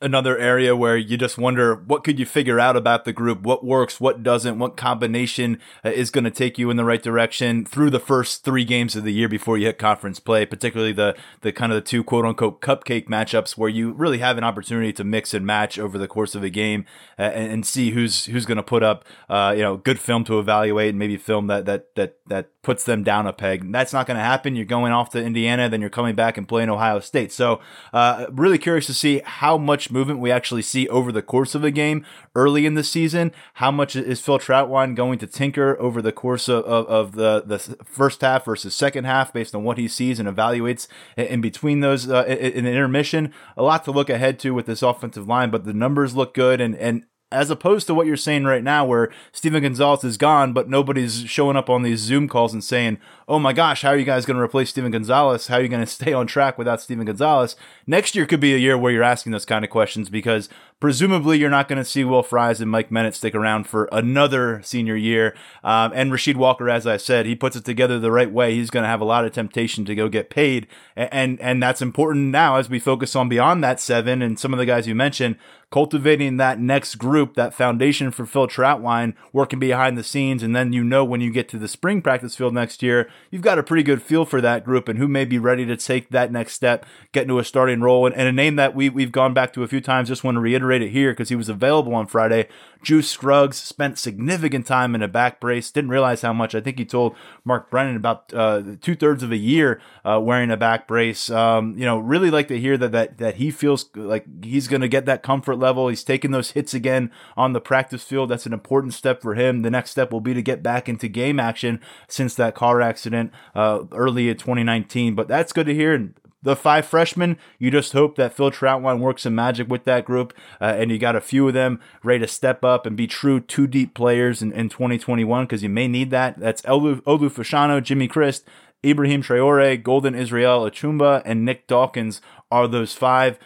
[0.00, 3.42] Another area where you just wonder what could you figure out about the group?
[3.42, 4.00] What works?
[4.00, 4.58] What doesn't?
[4.58, 8.44] What combination uh, is going to take you in the right direction through the first
[8.44, 11.76] three games of the year before you hit conference play particularly the the kind of
[11.76, 15.46] the two quote unquote cupcake matchups where you really have an opportunity to mix and
[15.46, 16.84] match over the course of a game
[17.18, 20.24] uh, and, and, see who's who's going to put up uh, you know good film
[20.24, 23.70] to evaluate and maybe film that that that that puts them down a peg.
[23.70, 24.56] That's not going to happen.
[24.56, 27.32] You're going off to Indiana then you're coming back and playing Ohio State.
[27.32, 27.60] So
[27.92, 31.64] uh, really curious to see how much movement we actually see over the course of
[31.64, 33.32] a game early in the season.
[33.54, 37.42] How much is Phil Trautwein going to tinker over the course of, of, of the,
[37.44, 41.80] the first half versus second half based on what he sees and evaluates in between
[41.80, 43.32] those uh, in intermission?
[43.56, 46.60] A lot to look ahead to with this offensive line, but the numbers look good
[46.60, 50.52] and, and as opposed to what you're saying right now, where Stephen Gonzalez is gone,
[50.52, 52.98] but nobody's showing up on these Zoom calls and saying,
[53.28, 55.48] oh my gosh, how are you guys going to replace Stephen Gonzalez?
[55.48, 57.56] How are you going to stay on track without Stephen Gonzalez?
[57.86, 60.48] Next year could be a year where you're asking those kind of questions because
[60.78, 64.60] presumably you're not going to see Will Fries and Mike Menet stick around for another
[64.62, 65.34] senior year.
[65.64, 68.54] Um, and Rasheed Walker, as I said, he puts it together the right way.
[68.54, 70.66] He's going to have a lot of temptation to go get paid.
[70.94, 74.52] And, and, and that's important now as we focus on beyond that seven and some
[74.52, 75.36] of the guys you mentioned
[75.70, 80.42] cultivating that next group, that foundation for Phil Trautwein, working behind the scenes.
[80.42, 83.42] And then you know when you get to the spring practice field next year, you've
[83.42, 86.10] got a pretty good feel for that group and who may be ready to take
[86.10, 88.06] that next step, get into a starting role.
[88.06, 90.36] And, and a name that we, we've gone back to a few times, just want
[90.36, 92.48] to reiterate it here because he was available on Friday.
[92.82, 95.70] Juice Scruggs spent significant time in a back brace.
[95.70, 96.54] Didn't realize how much.
[96.54, 100.50] I think he told Mark Brennan about uh, two thirds of a year uh, wearing
[100.50, 101.28] a back brace.
[101.30, 104.82] Um, you know, really like to hear that that that he feels like he's going
[104.82, 105.88] to get that comfort level.
[105.88, 108.30] He's taking those hits again on the practice field.
[108.30, 109.62] That's an important step for him.
[109.62, 113.05] The next step will be to get back into game action since that car accident
[113.54, 115.14] uh, early in 2019.
[115.14, 115.94] But that's good to hear.
[115.94, 120.04] And the five freshmen, you just hope that Phil Trautwein works some magic with that
[120.04, 123.08] group, uh, and you got a few of them ready to step up and be
[123.08, 126.38] true two deep players in, in 2021 because you may need that.
[126.38, 128.46] That's Olu, Olu Fashanu, Jimmy Christ,
[128.84, 133.38] Ibrahim Traore, Golden Israel Achumba, and Nick Dawkins are those five.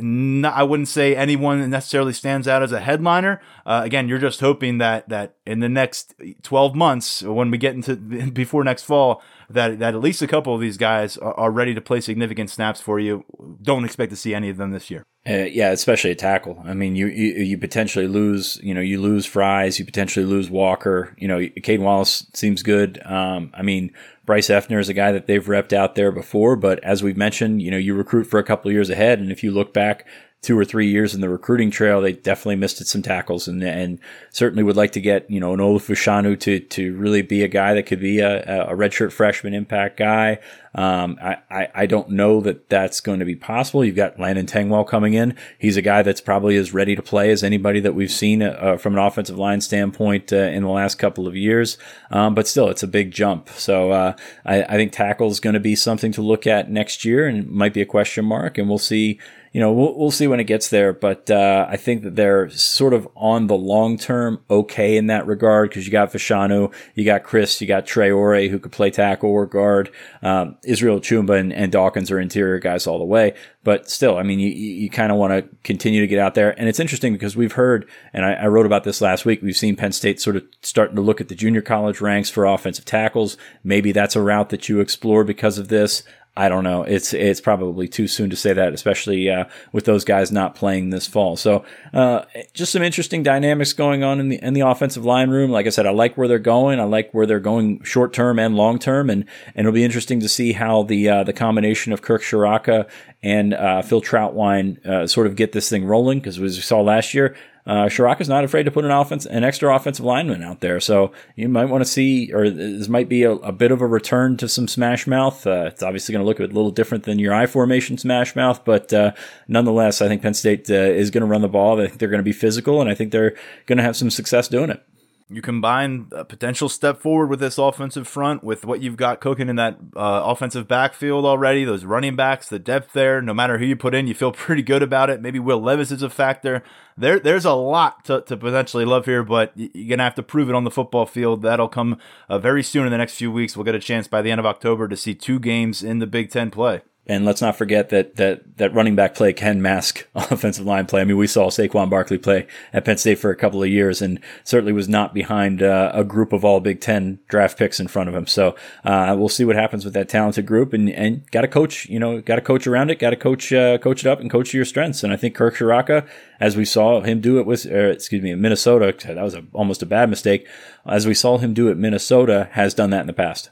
[0.00, 3.40] Not, I wouldn't say anyone necessarily stands out as a headliner.
[3.66, 7.74] Uh, again, you're just hoping that that in the next 12 months, when we get
[7.74, 7.96] into
[8.32, 11.80] before next fall, that that at least a couple of these guys are, ready to
[11.80, 13.24] play significant snaps for you.
[13.62, 15.04] Don't expect to see any of them this year.
[15.28, 16.62] Uh, yeah, especially a tackle.
[16.64, 18.60] I mean, you, you, you potentially lose.
[18.62, 19.78] You know, you lose Fries.
[19.78, 21.14] You potentially lose Walker.
[21.18, 23.00] You know, Caedan Wallace seems good.
[23.04, 23.92] Um, I mean,
[24.24, 27.62] Bryce Effner is a guy that they've repped out there before, but as we've mentioned,
[27.62, 30.06] you know, you recruit for a couple years ahead, and if you look back
[30.40, 33.98] two or three years in the recruiting trail, they definitely missed some tackles and and
[34.30, 37.48] certainly would like to get, you know, an Olu Fashanu to to really be a
[37.48, 40.38] guy that could be a, a redshirt freshman impact guy.
[40.74, 43.84] Um, I, I, I, don't know that that's going to be possible.
[43.84, 45.34] You've got Landon Tengwall coming in.
[45.58, 48.76] He's a guy that's probably as ready to play as anybody that we've seen uh,
[48.76, 51.78] from an offensive line standpoint uh, in the last couple of years.
[52.10, 53.48] Um, but still, it's a big jump.
[53.48, 57.04] So uh, I, I think tackle is going to be something to look at next
[57.04, 58.58] year and might be a question mark.
[58.58, 59.18] And we'll see
[59.52, 60.92] you know, we'll, we'll see when it gets there.
[60.92, 65.26] But uh, I think that they're sort of on the long term okay in that
[65.26, 69.30] regard because you got Fashanu, you got Chris, you got Traore who could play tackle
[69.30, 69.90] or guard.
[70.22, 73.34] Um, Israel Chumba and, and, Dawkins are interior guys all the way.
[73.62, 76.58] But still, I mean, you, you kind of want to continue to get out there.
[76.58, 79.56] And it's interesting because we've heard, and I, I wrote about this last week, we've
[79.56, 82.86] seen Penn State sort of starting to look at the junior college ranks for offensive
[82.86, 83.36] tackles.
[83.62, 86.02] Maybe that's a route that you explore because of this.
[86.38, 86.84] I don't know.
[86.84, 90.90] It's it's probably too soon to say that, especially uh, with those guys not playing
[90.90, 91.36] this fall.
[91.36, 95.50] So uh, just some interesting dynamics going on in the in the offensive line room.
[95.50, 96.78] Like I said, I like where they're going.
[96.78, 99.24] I like where they're going short term and long term, and
[99.56, 102.88] and it'll be interesting to see how the uh, the combination of Kirk Ciarrocca
[103.20, 106.20] and uh, Phil Trautwein uh, sort of get this thing rolling.
[106.20, 107.34] Because as we saw last year,
[107.68, 107.88] uh,
[108.18, 110.80] is not afraid to put an offense, an extra offensive lineman out there.
[110.80, 113.86] So you might want to see, or this might be a, a bit of a
[113.86, 115.46] return to some smash mouth.
[115.46, 118.64] Uh, it's obviously going to look a little different than your I formation smash mouth,
[118.64, 119.12] but uh,
[119.46, 121.80] nonetheless, I think Penn State uh, is going to run the ball.
[121.80, 124.10] I think they're going to be physical, and I think they're going to have some
[124.10, 124.82] success doing it.
[125.30, 129.50] You combine a potential step forward with this offensive front with what you've got cooking
[129.50, 133.20] in that uh, offensive backfield already, those running backs, the depth there.
[133.20, 135.20] No matter who you put in, you feel pretty good about it.
[135.20, 136.62] Maybe Will Levis is a factor.
[136.96, 140.48] There, there's a lot to, to potentially love here, but you're gonna have to prove
[140.48, 141.42] it on the football field.
[141.42, 141.98] That'll come
[142.30, 143.54] uh, very soon in the next few weeks.
[143.54, 146.06] We'll get a chance by the end of October to see two games in the
[146.06, 146.80] Big Ten play.
[147.08, 151.00] And let's not forget that that that running back play can mask offensive line play.
[151.00, 154.02] I mean, we saw Saquon Barkley play at Penn State for a couple of years,
[154.02, 157.88] and certainly was not behind uh, a group of all Big Ten draft picks in
[157.88, 158.26] front of him.
[158.26, 158.54] So
[158.84, 161.86] uh, we'll see what happens with that talented group, and and got to coach.
[161.86, 162.98] You know, got to coach around it.
[162.98, 165.02] Got to coach uh, coach it up and coach your strengths.
[165.02, 166.06] And I think Kirk Ciarrocca,
[166.40, 169.86] as we saw him do it with, excuse me, Minnesota, that was a, almost a
[169.86, 170.46] bad mistake.
[170.86, 173.50] As we saw him do it, Minnesota has done that in the past.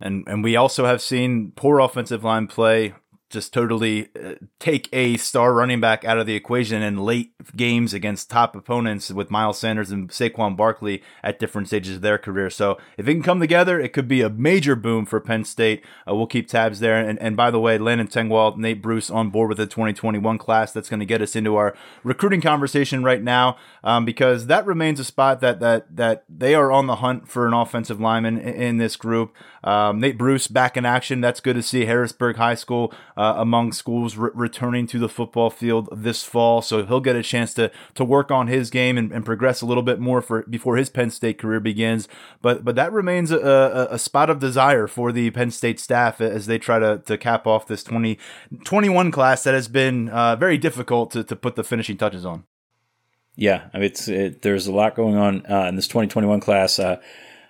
[0.00, 2.94] And and we also have seen poor offensive line play
[3.36, 7.92] just totally uh, take a star running back out of the equation in late games
[7.92, 12.48] against top opponents with Miles Sanders and Saquon Barkley at different stages of their career.
[12.48, 15.84] So if it can come together, it could be a major boom for Penn State.
[16.08, 16.96] Uh, we'll keep tabs there.
[16.96, 20.72] And, and by the way, Landon Tengwall, Nate Bruce on board with the 2021 class.
[20.72, 24.98] That's going to get us into our recruiting conversation right now um, because that remains
[24.98, 28.54] a spot that that that they are on the hunt for an offensive lineman in,
[28.54, 29.34] in this group.
[29.62, 31.20] Um, Nate Bruce back in action.
[31.20, 31.84] That's good to see.
[31.84, 36.84] Harrisburg High School uh, among schools re- returning to the football field this fall, so
[36.84, 39.82] he'll get a chance to to work on his game and, and progress a little
[39.82, 42.08] bit more for before his Penn State career begins.
[42.42, 46.20] But but that remains a, a, a spot of desire for the Penn State staff
[46.20, 50.58] as they try to, to cap off this 2021 class that has been uh, very
[50.58, 52.44] difficult to, to put the finishing touches on.
[53.36, 56.78] Yeah, I mean, it's it, there's a lot going on uh, in this 2021 class.
[56.78, 57.00] Uh,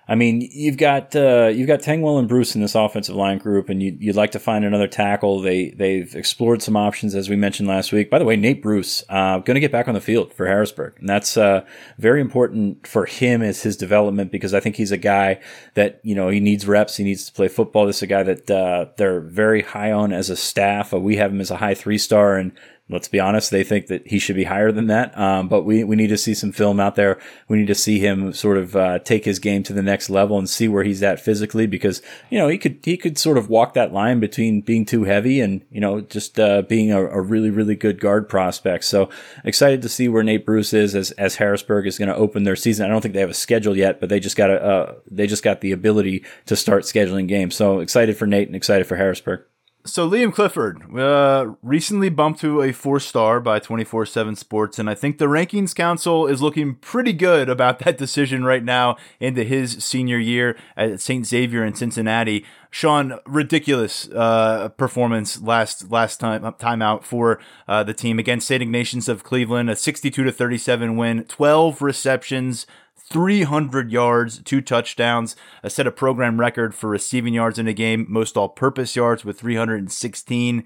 [0.09, 3.67] I mean, you've got uh, you've got Tengwall and Bruce in this offensive line group,
[3.67, 5.41] and you, would like to find another tackle.
[5.41, 8.09] They they've explored some options as we mentioned last week.
[8.09, 10.93] By the way, Nate Bruce uh, going to get back on the field for Harrisburg,
[10.99, 11.65] and that's uh,
[11.97, 15.41] very important for him as his development because I think he's a guy
[15.73, 17.85] that you know he needs reps, he needs to play football.
[17.85, 20.93] This is a guy that uh, they're very high on as a staff.
[20.93, 22.53] We have him as a high three star, and
[22.89, 25.17] let's be honest, they think that he should be higher than that.
[25.17, 27.19] Um, but we, we need to see some film out there.
[27.49, 30.37] We need to see him sort of uh, take his game to the next level
[30.37, 33.49] and see where he's at physically because, you know, he could, he could sort of
[33.49, 37.21] walk that line between being too heavy and, you know, just uh, being a, a,
[37.21, 38.85] really, really good guard prospect.
[38.85, 39.09] So
[39.43, 42.55] excited to see where Nate Bruce is as, as Harrisburg is going to open their
[42.55, 42.85] season.
[42.85, 45.27] I don't think they have a schedule yet, but they just got a, uh, they
[45.27, 47.55] just got the ability to start scheduling games.
[47.55, 49.43] So excited for Nate and excited for Harrisburg.
[49.87, 54.95] So Liam Clifford uh, recently bumped to a four star by 24/7 Sports, and I
[54.95, 59.83] think the Rankings Council is looking pretty good about that decision right now into his
[59.83, 61.25] senior year at St.
[61.25, 62.45] Xavier in Cincinnati.
[62.69, 68.61] Sean, ridiculous uh, performance last last time time out for uh, the team against St.
[68.61, 72.67] Ignatius of Cleveland, a 62 to 37 win, 12 receptions,
[73.09, 78.05] 300 yards, two touchdowns, a set a program record for receiving yards in a game,
[78.09, 80.63] most all purpose yards with 316.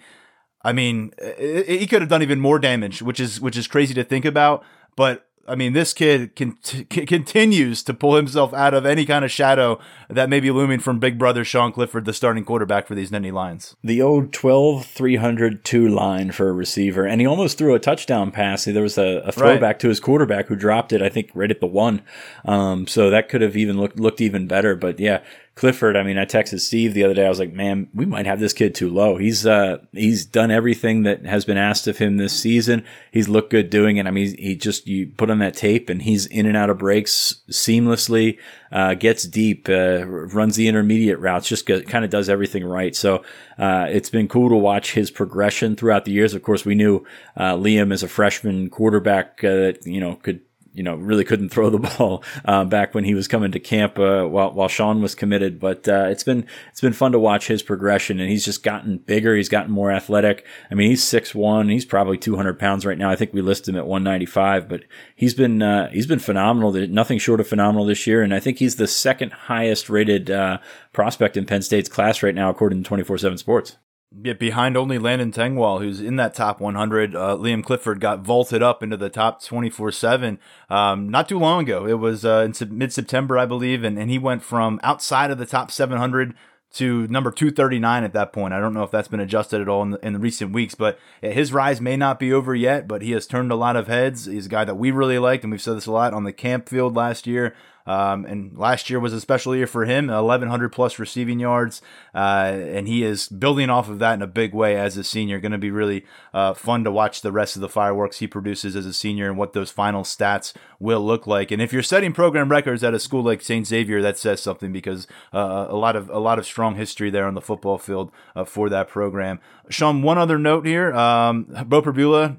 [0.64, 4.04] I mean, he could have done even more damage, which is which is crazy to
[4.04, 4.64] think about,
[4.96, 6.58] but I mean, this kid can,
[6.90, 9.80] continues to pull himself out of any kind of shadow
[10.10, 13.32] that may be looming from big brother Sean Clifford, the starting quarterback for these Nittany
[13.32, 13.76] Lions.
[13.84, 17.06] The old 12 302 line for a receiver.
[17.06, 18.66] And he almost threw a touchdown pass.
[18.66, 19.80] There was a, a throwback right.
[19.80, 22.02] to his quarterback who dropped it, I think, right at the one.
[22.46, 24.76] Um, so that could have even looked, looked even better.
[24.76, 25.24] But yeah,
[25.54, 27.26] Clifford, I mean, I texted Steve the other day.
[27.26, 29.18] I was like, man, we might have this kid too low.
[29.18, 32.86] He's, uh, he's done everything that has been asked of him this season.
[33.12, 34.08] He's looked good doing it.
[34.08, 36.78] I mean, he just, you put on that tape and he's in and out of
[36.78, 38.40] breaks seamlessly,
[38.72, 42.96] uh, gets deep, uh, runs the intermediate routes, just kind of does everything right.
[42.96, 43.22] So,
[43.60, 46.34] uh, it's been cool to watch his progression throughout the years.
[46.34, 50.40] Of course, we knew, uh, Liam as a freshman quarterback, uh, that, you know, could,
[50.74, 54.00] you know, really couldn't throw the ball uh, back when he was coming to camp
[54.00, 55.60] uh, while while Sean was committed.
[55.60, 58.98] But uh, it's been it's been fun to watch his progression, and he's just gotten
[58.98, 59.36] bigger.
[59.36, 60.46] He's gotten more athletic.
[60.70, 61.70] I mean, he's six one.
[61.70, 63.10] He's probably two hundred pounds right now.
[63.10, 64.84] I think we list him at one ninety five, but
[65.16, 66.72] he's been uh, he's been phenomenal.
[66.72, 70.60] Nothing short of phenomenal this year, and I think he's the second highest rated uh,
[70.94, 73.78] prospect in Penn State's class right now, according to twenty four seven Sports.
[74.14, 77.16] Behind only Landon Tengwall, who's in that top 100.
[77.16, 80.38] Uh, Liam Clifford got vaulted up into the top 24 7
[80.70, 81.88] um, not too long ago.
[81.88, 85.38] It was uh, in mid September, I believe, and, and he went from outside of
[85.38, 86.34] the top 700
[86.74, 88.54] to number 239 at that point.
[88.54, 90.76] I don't know if that's been adjusted at all in the, in the recent weeks,
[90.76, 93.88] but his rise may not be over yet, but he has turned a lot of
[93.88, 94.26] heads.
[94.26, 96.34] He's a guy that we really liked, and we've said this a lot on the
[96.34, 97.56] camp field last year.
[97.92, 101.82] Um, and last year was a special year for him 1,100 plus receiving yards.
[102.16, 105.40] Uh, and he is building off of that in a big way as a senior.
[105.40, 108.76] Going to be really uh, fun to watch the rest of the fireworks he produces
[108.78, 111.52] as a senior and what those final stats will look like.
[111.52, 113.68] And if you're setting program records at a school like St.
[113.68, 117.26] Xavier, that says something because uh, a lot of a lot of strong history there
[117.26, 119.40] on the football field uh, for that program.
[119.70, 122.38] Sean, one other note here: um, Beau Pribula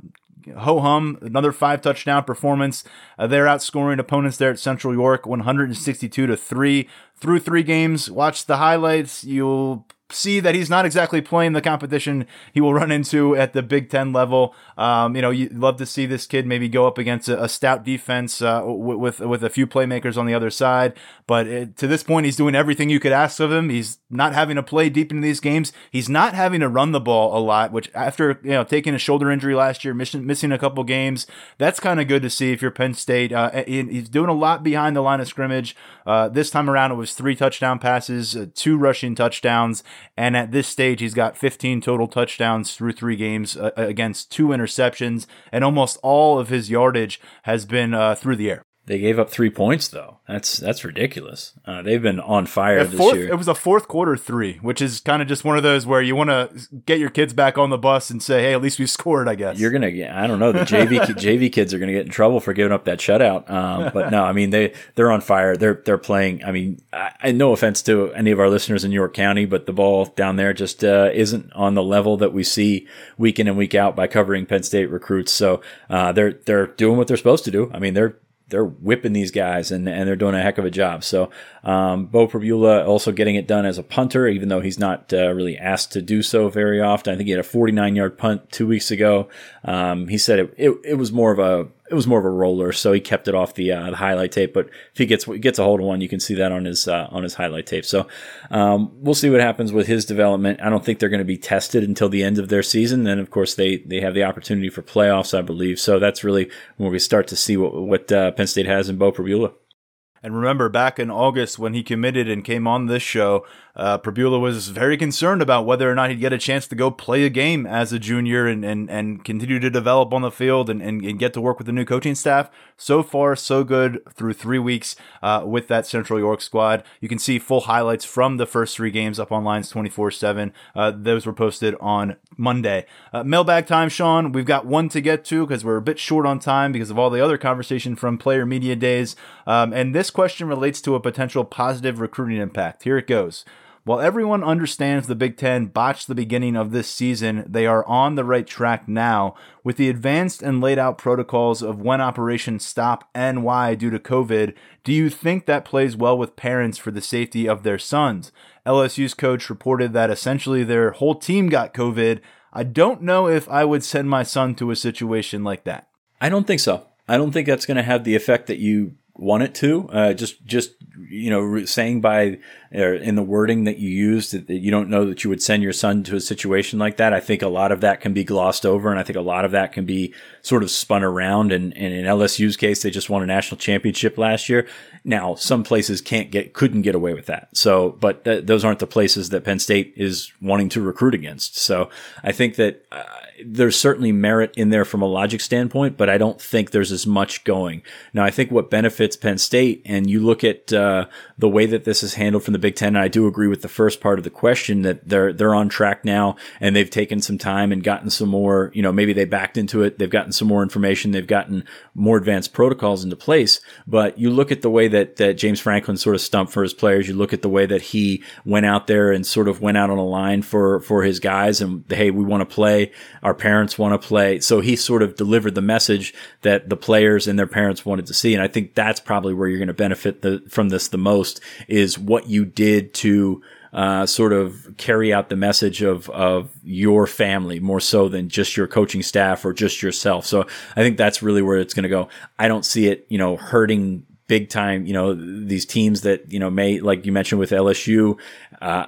[0.59, 2.85] ho hum, another five touchdown performance.
[3.19, 8.11] Uh, they're outscoring opponents there at Central York 162 to 3 through three games.
[8.11, 9.25] Watch the highlights.
[9.25, 13.63] You'll see that he's not exactly playing the competition he will run into at the
[13.63, 14.55] Big Ten level.
[14.77, 17.49] Um, you know, you love to see this kid maybe go up against a, a
[17.49, 20.95] stout defense uh, with with a few playmakers on the other side.
[21.27, 23.71] But it, to this point, he's doing everything you could ask of him.
[23.71, 25.73] He's not having to play deep into these games.
[25.91, 28.99] He's not having to run the ball a lot, which after you know taking a
[28.99, 31.27] shoulder injury last year, missing, missing a couple games,
[31.59, 33.33] that's kind of good to see if you're Penn State.
[33.33, 35.77] Uh, he's doing a lot behind the line of scrimmage.
[36.07, 39.85] Uh, this time around, it was three touchdown passes, uh, two rushing touchdowns,
[40.17, 44.49] and at this stage, he's got 15 total touchdowns through three games uh, against two
[44.49, 48.65] interceptions, and almost all of his yardage has been uh, through the air.
[48.87, 50.19] They gave up three points though.
[50.27, 51.53] That's that's ridiculous.
[51.65, 53.29] Uh, they've been on fire this fourth, year.
[53.29, 56.03] It was a fourth quarter three, which is kind of just one of those where
[56.03, 56.51] you want to
[56.85, 59.37] get your kids back on the bus and say, "Hey, at least we scored." I
[59.37, 60.11] guess you're gonna get.
[60.13, 60.51] I don't know.
[60.51, 63.49] The JV JV kids are gonna get in trouble for giving up that shutout.
[63.49, 65.57] Um, but no, I mean they they're on fire.
[65.57, 66.43] They're they're playing.
[66.43, 69.73] I mean, I, no offense to any of our listeners in York County, but the
[69.73, 73.57] ball down there just uh, isn't on the level that we see week in and
[73.57, 75.31] week out by covering Penn State recruits.
[75.31, 77.71] So uh, they're they're doing what they're supposed to do.
[77.73, 78.17] I mean, they're
[78.53, 81.03] they're whipping these guys and, and they're doing a heck of a job.
[81.03, 81.31] So,
[81.65, 85.33] um, Beau Pribula also getting it done as a punter, even though he's not uh,
[85.33, 87.13] really asked to do so very often.
[87.13, 89.29] I think he had a 49 yard punt two weeks ago.
[89.65, 92.31] Um, he said it, it, it was more of a it was more of a
[92.31, 94.55] roller, so he kept it off the, uh, the highlight tape.
[94.55, 96.89] But if he gets gets a hold of one, you can see that on his
[96.89, 97.85] uh, on his highlight tape.
[97.85, 98.09] So
[98.51, 100.63] um, we'll see what happens with his development.
[100.63, 103.05] I don't think they're going to be tested until the end of their season.
[103.05, 105.79] Then, of course, they they have the opportunity for playoffs, I believe.
[105.79, 108.97] So that's really where we start to see what what uh, Penn State has in
[108.97, 109.53] Beau Pribula.
[110.23, 113.45] And remember, back in August when he committed and came on this show,
[113.75, 116.91] uh, Pribula was very concerned about whether or not he'd get a chance to go
[116.91, 120.69] play a game as a junior and, and, and continue to develop on the field
[120.69, 122.51] and, and, and get to work with the new coaching staff.
[122.77, 126.85] So far, so good through three weeks uh, with that Central York squad.
[127.01, 130.11] You can see full highlights from the first three games up on Lions 24 uh,
[130.11, 130.53] 7.
[130.95, 132.87] Those were posted on Monday.
[133.13, 134.33] Uh, mailbag time, Sean.
[134.33, 136.99] We've got one to get to because we're a bit short on time because of
[136.99, 139.17] all the other conversation from player media days.
[139.47, 142.85] Um, and this question relates to a potential positive recruiting impact.
[142.85, 143.45] Here it goes.
[143.85, 148.15] While everyone understands the Big Ten botched the beginning of this season, they are on
[148.15, 149.35] the right track now
[149.65, 153.99] with the advanced and laid out protocols of when operations stop and why due to
[153.99, 154.55] COVID.
[154.85, 158.31] Do you think that plays well with parents for the safety of their sons?
[158.65, 162.21] LSU's coach reported that essentially their whole team got COVID.
[162.53, 165.89] I don't know if I would send my son to a situation like that.
[166.21, 166.87] I don't think so.
[167.09, 169.89] I don't think that's going to have the effect that you want it to.
[169.91, 170.73] Uh, just, just
[171.09, 172.39] you know, saying by
[172.73, 175.63] or in the wording that you used that you don't know that you would send
[175.63, 177.13] your son to a situation like that.
[177.13, 179.45] I think a lot of that can be glossed over, and I think a lot
[179.45, 181.53] of that can be sort of spun around.
[181.53, 184.67] And, and in LSU's case, they just won a national championship last year.
[185.05, 187.49] Now, some places can't get, couldn't get away with that.
[187.57, 191.57] So, but th- those aren't the places that Penn State is wanting to recruit against.
[191.59, 191.91] So,
[192.23, 192.87] I think that.
[192.91, 193.05] Uh,
[193.47, 197.07] there's certainly merit in there from a logic standpoint, but I don't think there's as
[197.07, 197.83] much going.
[198.13, 201.07] Now, I think what benefits Penn State, and you look at uh,
[201.39, 203.63] the way that this is handled from the Big Ten, and I do agree with
[203.63, 207.21] the first part of the question that they're they're on track now, and they've taken
[207.21, 208.71] some time and gotten some more.
[208.75, 209.99] You know, maybe they backed into it.
[209.99, 211.11] They've gotten some more information.
[211.11, 211.65] They've gotten
[211.95, 213.61] more advanced protocols into place.
[213.87, 216.75] But you look at the way that that James Franklin sort of stumped for his
[216.75, 217.09] players.
[217.09, 219.91] You look at the way that he went out there and sort of went out
[219.91, 222.93] on a line for for his guys, and hey, we want to play.
[223.23, 224.41] Our our parents want to play.
[224.41, 226.13] So he sort of delivered the message
[226.43, 228.35] that the players and their parents wanted to see.
[228.35, 231.41] And I think that's probably where you're going to benefit the, from this the most
[231.67, 237.07] is what you did to uh, sort of carry out the message of of your
[237.07, 240.27] family more so than just your coaching staff or just yourself.
[240.27, 242.11] So I think that's really where it's going to go.
[242.39, 246.39] I don't see it, you know, hurting big time, you know, these teams that, you
[246.39, 248.19] know, may, like you mentioned with LSU,
[248.63, 248.87] uh,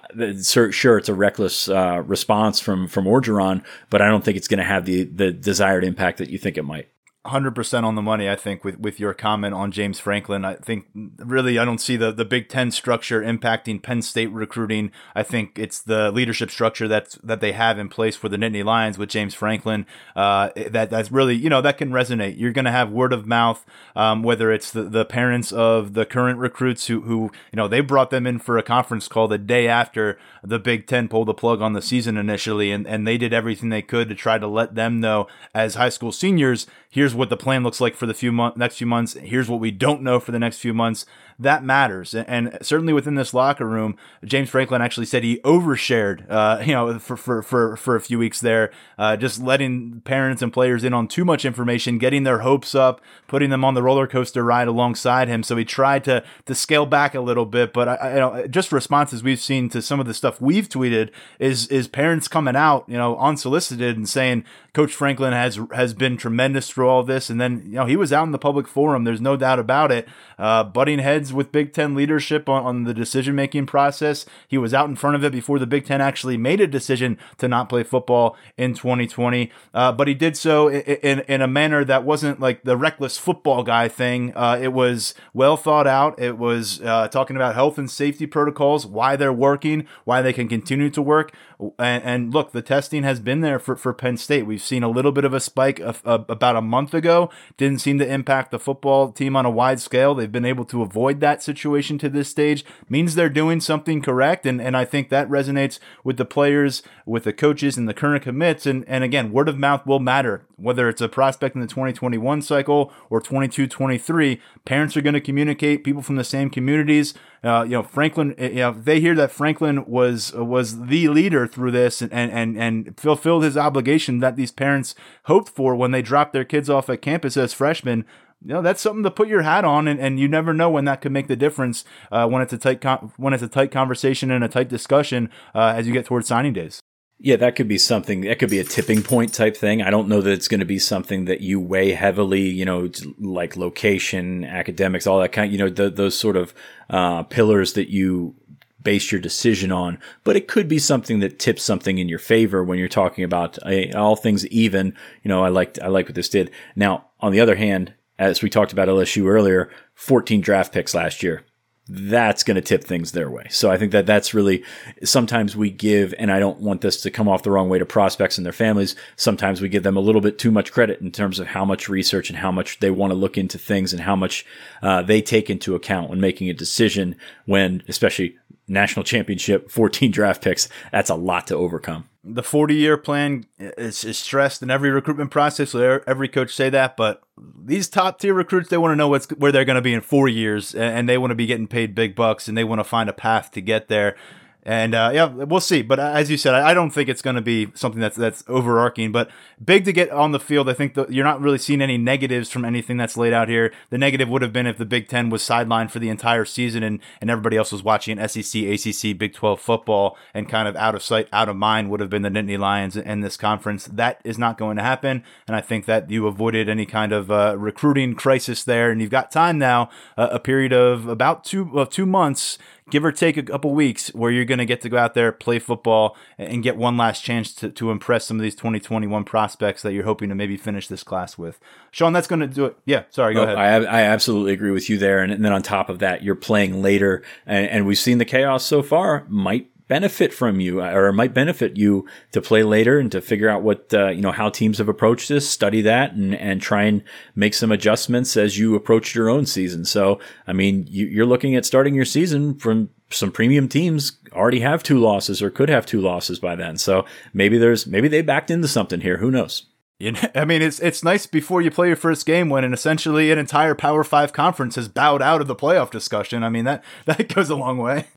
[0.73, 4.59] sure, it's a reckless uh, response from from Orgeron, but I don't think it's going
[4.59, 6.89] to have the the desired impact that you think it might.
[7.27, 10.45] 100% on the money, I think, with, with your comment on James Franklin.
[10.45, 14.93] I think really I don't see the, the Big Ten structure impacting Penn State recruiting.
[15.15, 18.63] I think it's the leadership structure that's, that they have in place for the Nittany
[18.63, 19.87] Lions with James Franklin.
[20.15, 22.39] Uh, that That's really, you know, that can resonate.
[22.39, 23.65] You're going to have word of mouth,
[23.97, 27.81] um, whether it's the, the parents of the current recruits who, who, you know, they
[27.81, 31.35] brought them in for a conference call the day after the Big Ten pulled the
[31.35, 34.47] plug on the season initially, and, and they did everything they could to try to
[34.47, 38.15] let them know as high school seniors, here's what the plan looks like for the
[38.15, 39.15] few month, next few months.
[39.15, 41.07] Here's what we don't know for the next few months.
[41.39, 46.61] That matters, and certainly within this locker room, James Franklin actually said he overshared, uh,
[46.65, 50.53] you know, for for for for a few weeks there, uh, just letting parents and
[50.53, 54.07] players in on too much information, getting their hopes up, putting them on the roller
[54.07, 55.43] coaster ride alongside him.
[55.43, 58.47] So he tried to to scale back a little bit, but I, I you know,
[58.47, 62.57] just responses we've seen to some of the stuff we've tweeted is is parents coming
[62.57, 67.31] out, you know, unsolicited and saying Coach Franklin has has been tremendous through all this,
[67.31, 69.05] and then you know he was out in the public forum.
[69.05, 72.95] There's no doubt about it, uh, butting heads with Big Ten leadership on, on the
[72.95, 74.27] decision making process.
[74.49, 77.19] He was out in front of it before the Big Ten actually made a decision
[77.39, 81.49] to not play football in 2020, uh, but he did so in, in, in a
[81.49, 84.33] manner that wasn't like the reckless football guy thing.
[84.35, 86.19] Uh, it was well thought out.
[86.21, 90.49] It was uh, talking about health and safety protocols, why they're working, why they can
[90.49, 91.33] continue to work,
[91.79, 94.47] and, and look, the testing has been there for for Penn State.
[94.47, 97.31] We've seen a little bit of a spike of, about a month ago.
[97.57, 100.15] Didn't seem to impact the football team on a wide scale.
[100.15, 102.65] They've been able to avoid that situation to this stage.
[102.89, 104.47] Means they're doing something correct.
[104.47, 108.25] And, and I think that resonates with the players, with the coaches, and the current
[108.25, 108.67] commits.
[108.67, 110.47] And, and again, word of mouth will matter.
[110.57, 115.21] Whether it's a prospect in the 2021 cycle or 22 23, parents are going to
[115.21, 117.15] communicate, people from the same communities.
[117.43, 121.73] Uh, you know, Franklin, you know, they hear that Franklin was was the leader through
[121.73, 124.95] this and, and, and fulfilled his obligation that these parents
[125.25, 128.07] hoped for when they dropped their kids off at campus as freshmen
[128.45, 130.85] you know that's something to put your hat on and, and you never know when
[130.85, 133.71] that could make the difference uh, when it's a tight con- when it's a tight
[133.71, 136.81] conversation and a tight discussion uh, as you get towards signing days
[137.21, 138.23] yeah, that could be something.
[138.23, 139.81] That could be a tipping point type thing.
[139.81, 142.49] I don't know that it's going to be something that you weigh heavily.
[142.49, 145.53] You know, like location, academics, all that kind.
[145.53, 146.53] You know, the, those sort of
[146.91, 148.35] uh, pillars that you
[148.83, 152.63] base your decision on, but it could be something that tips something in your favor
[152.63, 154.95] when you're talking about uh, all things even.
[155.23, 156.51] You know, I liked I like what this did.
[156.77, 161.23] Now, on the other hand, as we talked about LSU earlier, 14 draft picks last
[161.23, 161.45] year.
[161.87, 163.47] That's going to tip things their way.
[163.51, 164.65] So I think that that's really
[165.03, 167.85] sometimes we give, and I don't want this to come off the wrong way to
[167.85, 168.97] prospects and their families.
[169.17, 171.91] Sometimes we give them a little bit too much credit in terms of how much
[171.91, 174.47] research and how much they want to look into things and how much
[174.81, 177.17] uh, they take into account when making a decision.
[177.45, 178.37] When, especially
[178.67, 182.09] national championship, 14 draft picks, that's a lot to overcome.
[182.27, 185.73] The 40 year plan is, is, stressed in every recruitment process.
[185.73, 189.27] So every coach say that, but these top tier recruits, they want to know what's
[189.33, 191.95] where they're going to be in four years, and they want to be getting paid
[191.95, 194.17] big bucks, and they want to find a path to get there.
[194.65, 195.83] And uh, yeah, we'll see.
[195.83, 198.43] But uh, as you said, I don't think it's going to be something that's that's
[198.49, 199.13] overarching.
[199.13, 199.31] But
[199.63, 200.71] big to get on the field.
[200.71, 203.73] I think the, you're not really seeing any negatives from anything that's laid out here.
[203.91, 206.83] The negative would have been if the Big Ten was sidelined for the entire season
[206.83, 210.95] and and everybody else was watching SEC, ACC, Big 12 football and kind of out
[210.95, 213.85] of sight, out of mind would have been the Nittany Lions in this conference.
[213.85, 215.25] That is not going to happen.
[215.47, 218.91] And I think that you avoided any kind of uh, recruiting crisis there.
[218.91, 222.59] And you've got time now, uh, a period of about two of two months
[222.91, 225.33] give or take a couple weeks where you're going to get to go out there,
[225.33, 229.83] play football, and get one last chance to, to impress some of these 2021 prospects
[229.83, 231.59] that you're hoping to maybe finish this class with.
[231.91, 232.77] Sean, that's going to do it.
[232.85, 233.87] Yeah, sorry, go oh, ahead.
[233.87, 235.21] I, I absolutely agree with you there.
[235.21, 238.25] And, and, then on top of that, you're playing later, and, and we've seen the
[238.25, 243.13] chaos so far might benefit from you or might benefit you to play later and
[243.13, 246.35] to figure out what uh, you know how teams have approached this study that and
[246.35, 247.03] and try and
[247.35, 251.55] make some adjustments as you approach your own season so i mean you, you're looking
[251.55, 255.85] at starting your season from some premium teams already have two losses or could have
[255.85, 257.05] two losses by then so
[257.35, 259.67] maybe there's maybe they backed into something here who knows
[260.01, 262.75] you know, I mean, it's it's nice before you play your first game when an
[262.75, 266.43] essentially an entire Power Five conference has bowed out of the playoff discussion.
[266.43, 268.09] I mean that that goes a long way.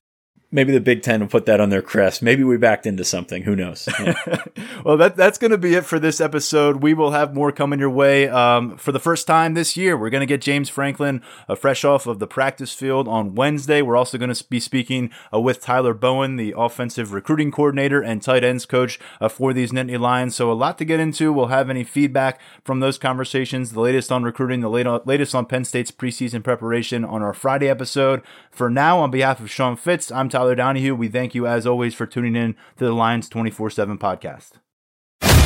[0.50, 2.22] Maybe the Big Ten will put that on their crest.
[2.22, 3.44] Maybe we backed into something.
[3.44, 3.88] Who knows?
[3.98, 4.44] Yeah.
[4.86, 6.78] well, that that's going to be it for this episode.
[6.78, 8.30] We will have more coming your way.
[8.30, 11.84] Um, for the first time this year, we're going to get James Franklin uh, fresh
[11.84, 13.82] off of the practice field on Wednesday.
[13.82, 18.22] We're also going to be speaking uh, with Tyler Bowen, the offensive recruiting coordinator and
[18.22, 20.36] tight ends coach uh, for these Nittany Lions.
[20.36, 21.34] So a lot to get into.
[21.34, 25.66] We'll have any feedback from those conversations, the latest on recruiting, the latest on Penn
[25.66, 28.22] State's preseason preparation on our Friday episode.
[28.52, 30.96] For now, on behalf of Sean Fitz, I'm Tyler Donohue.
[30.96, 34.60] We thank you, as always, for tuning in to the Lions 24 7 podcast.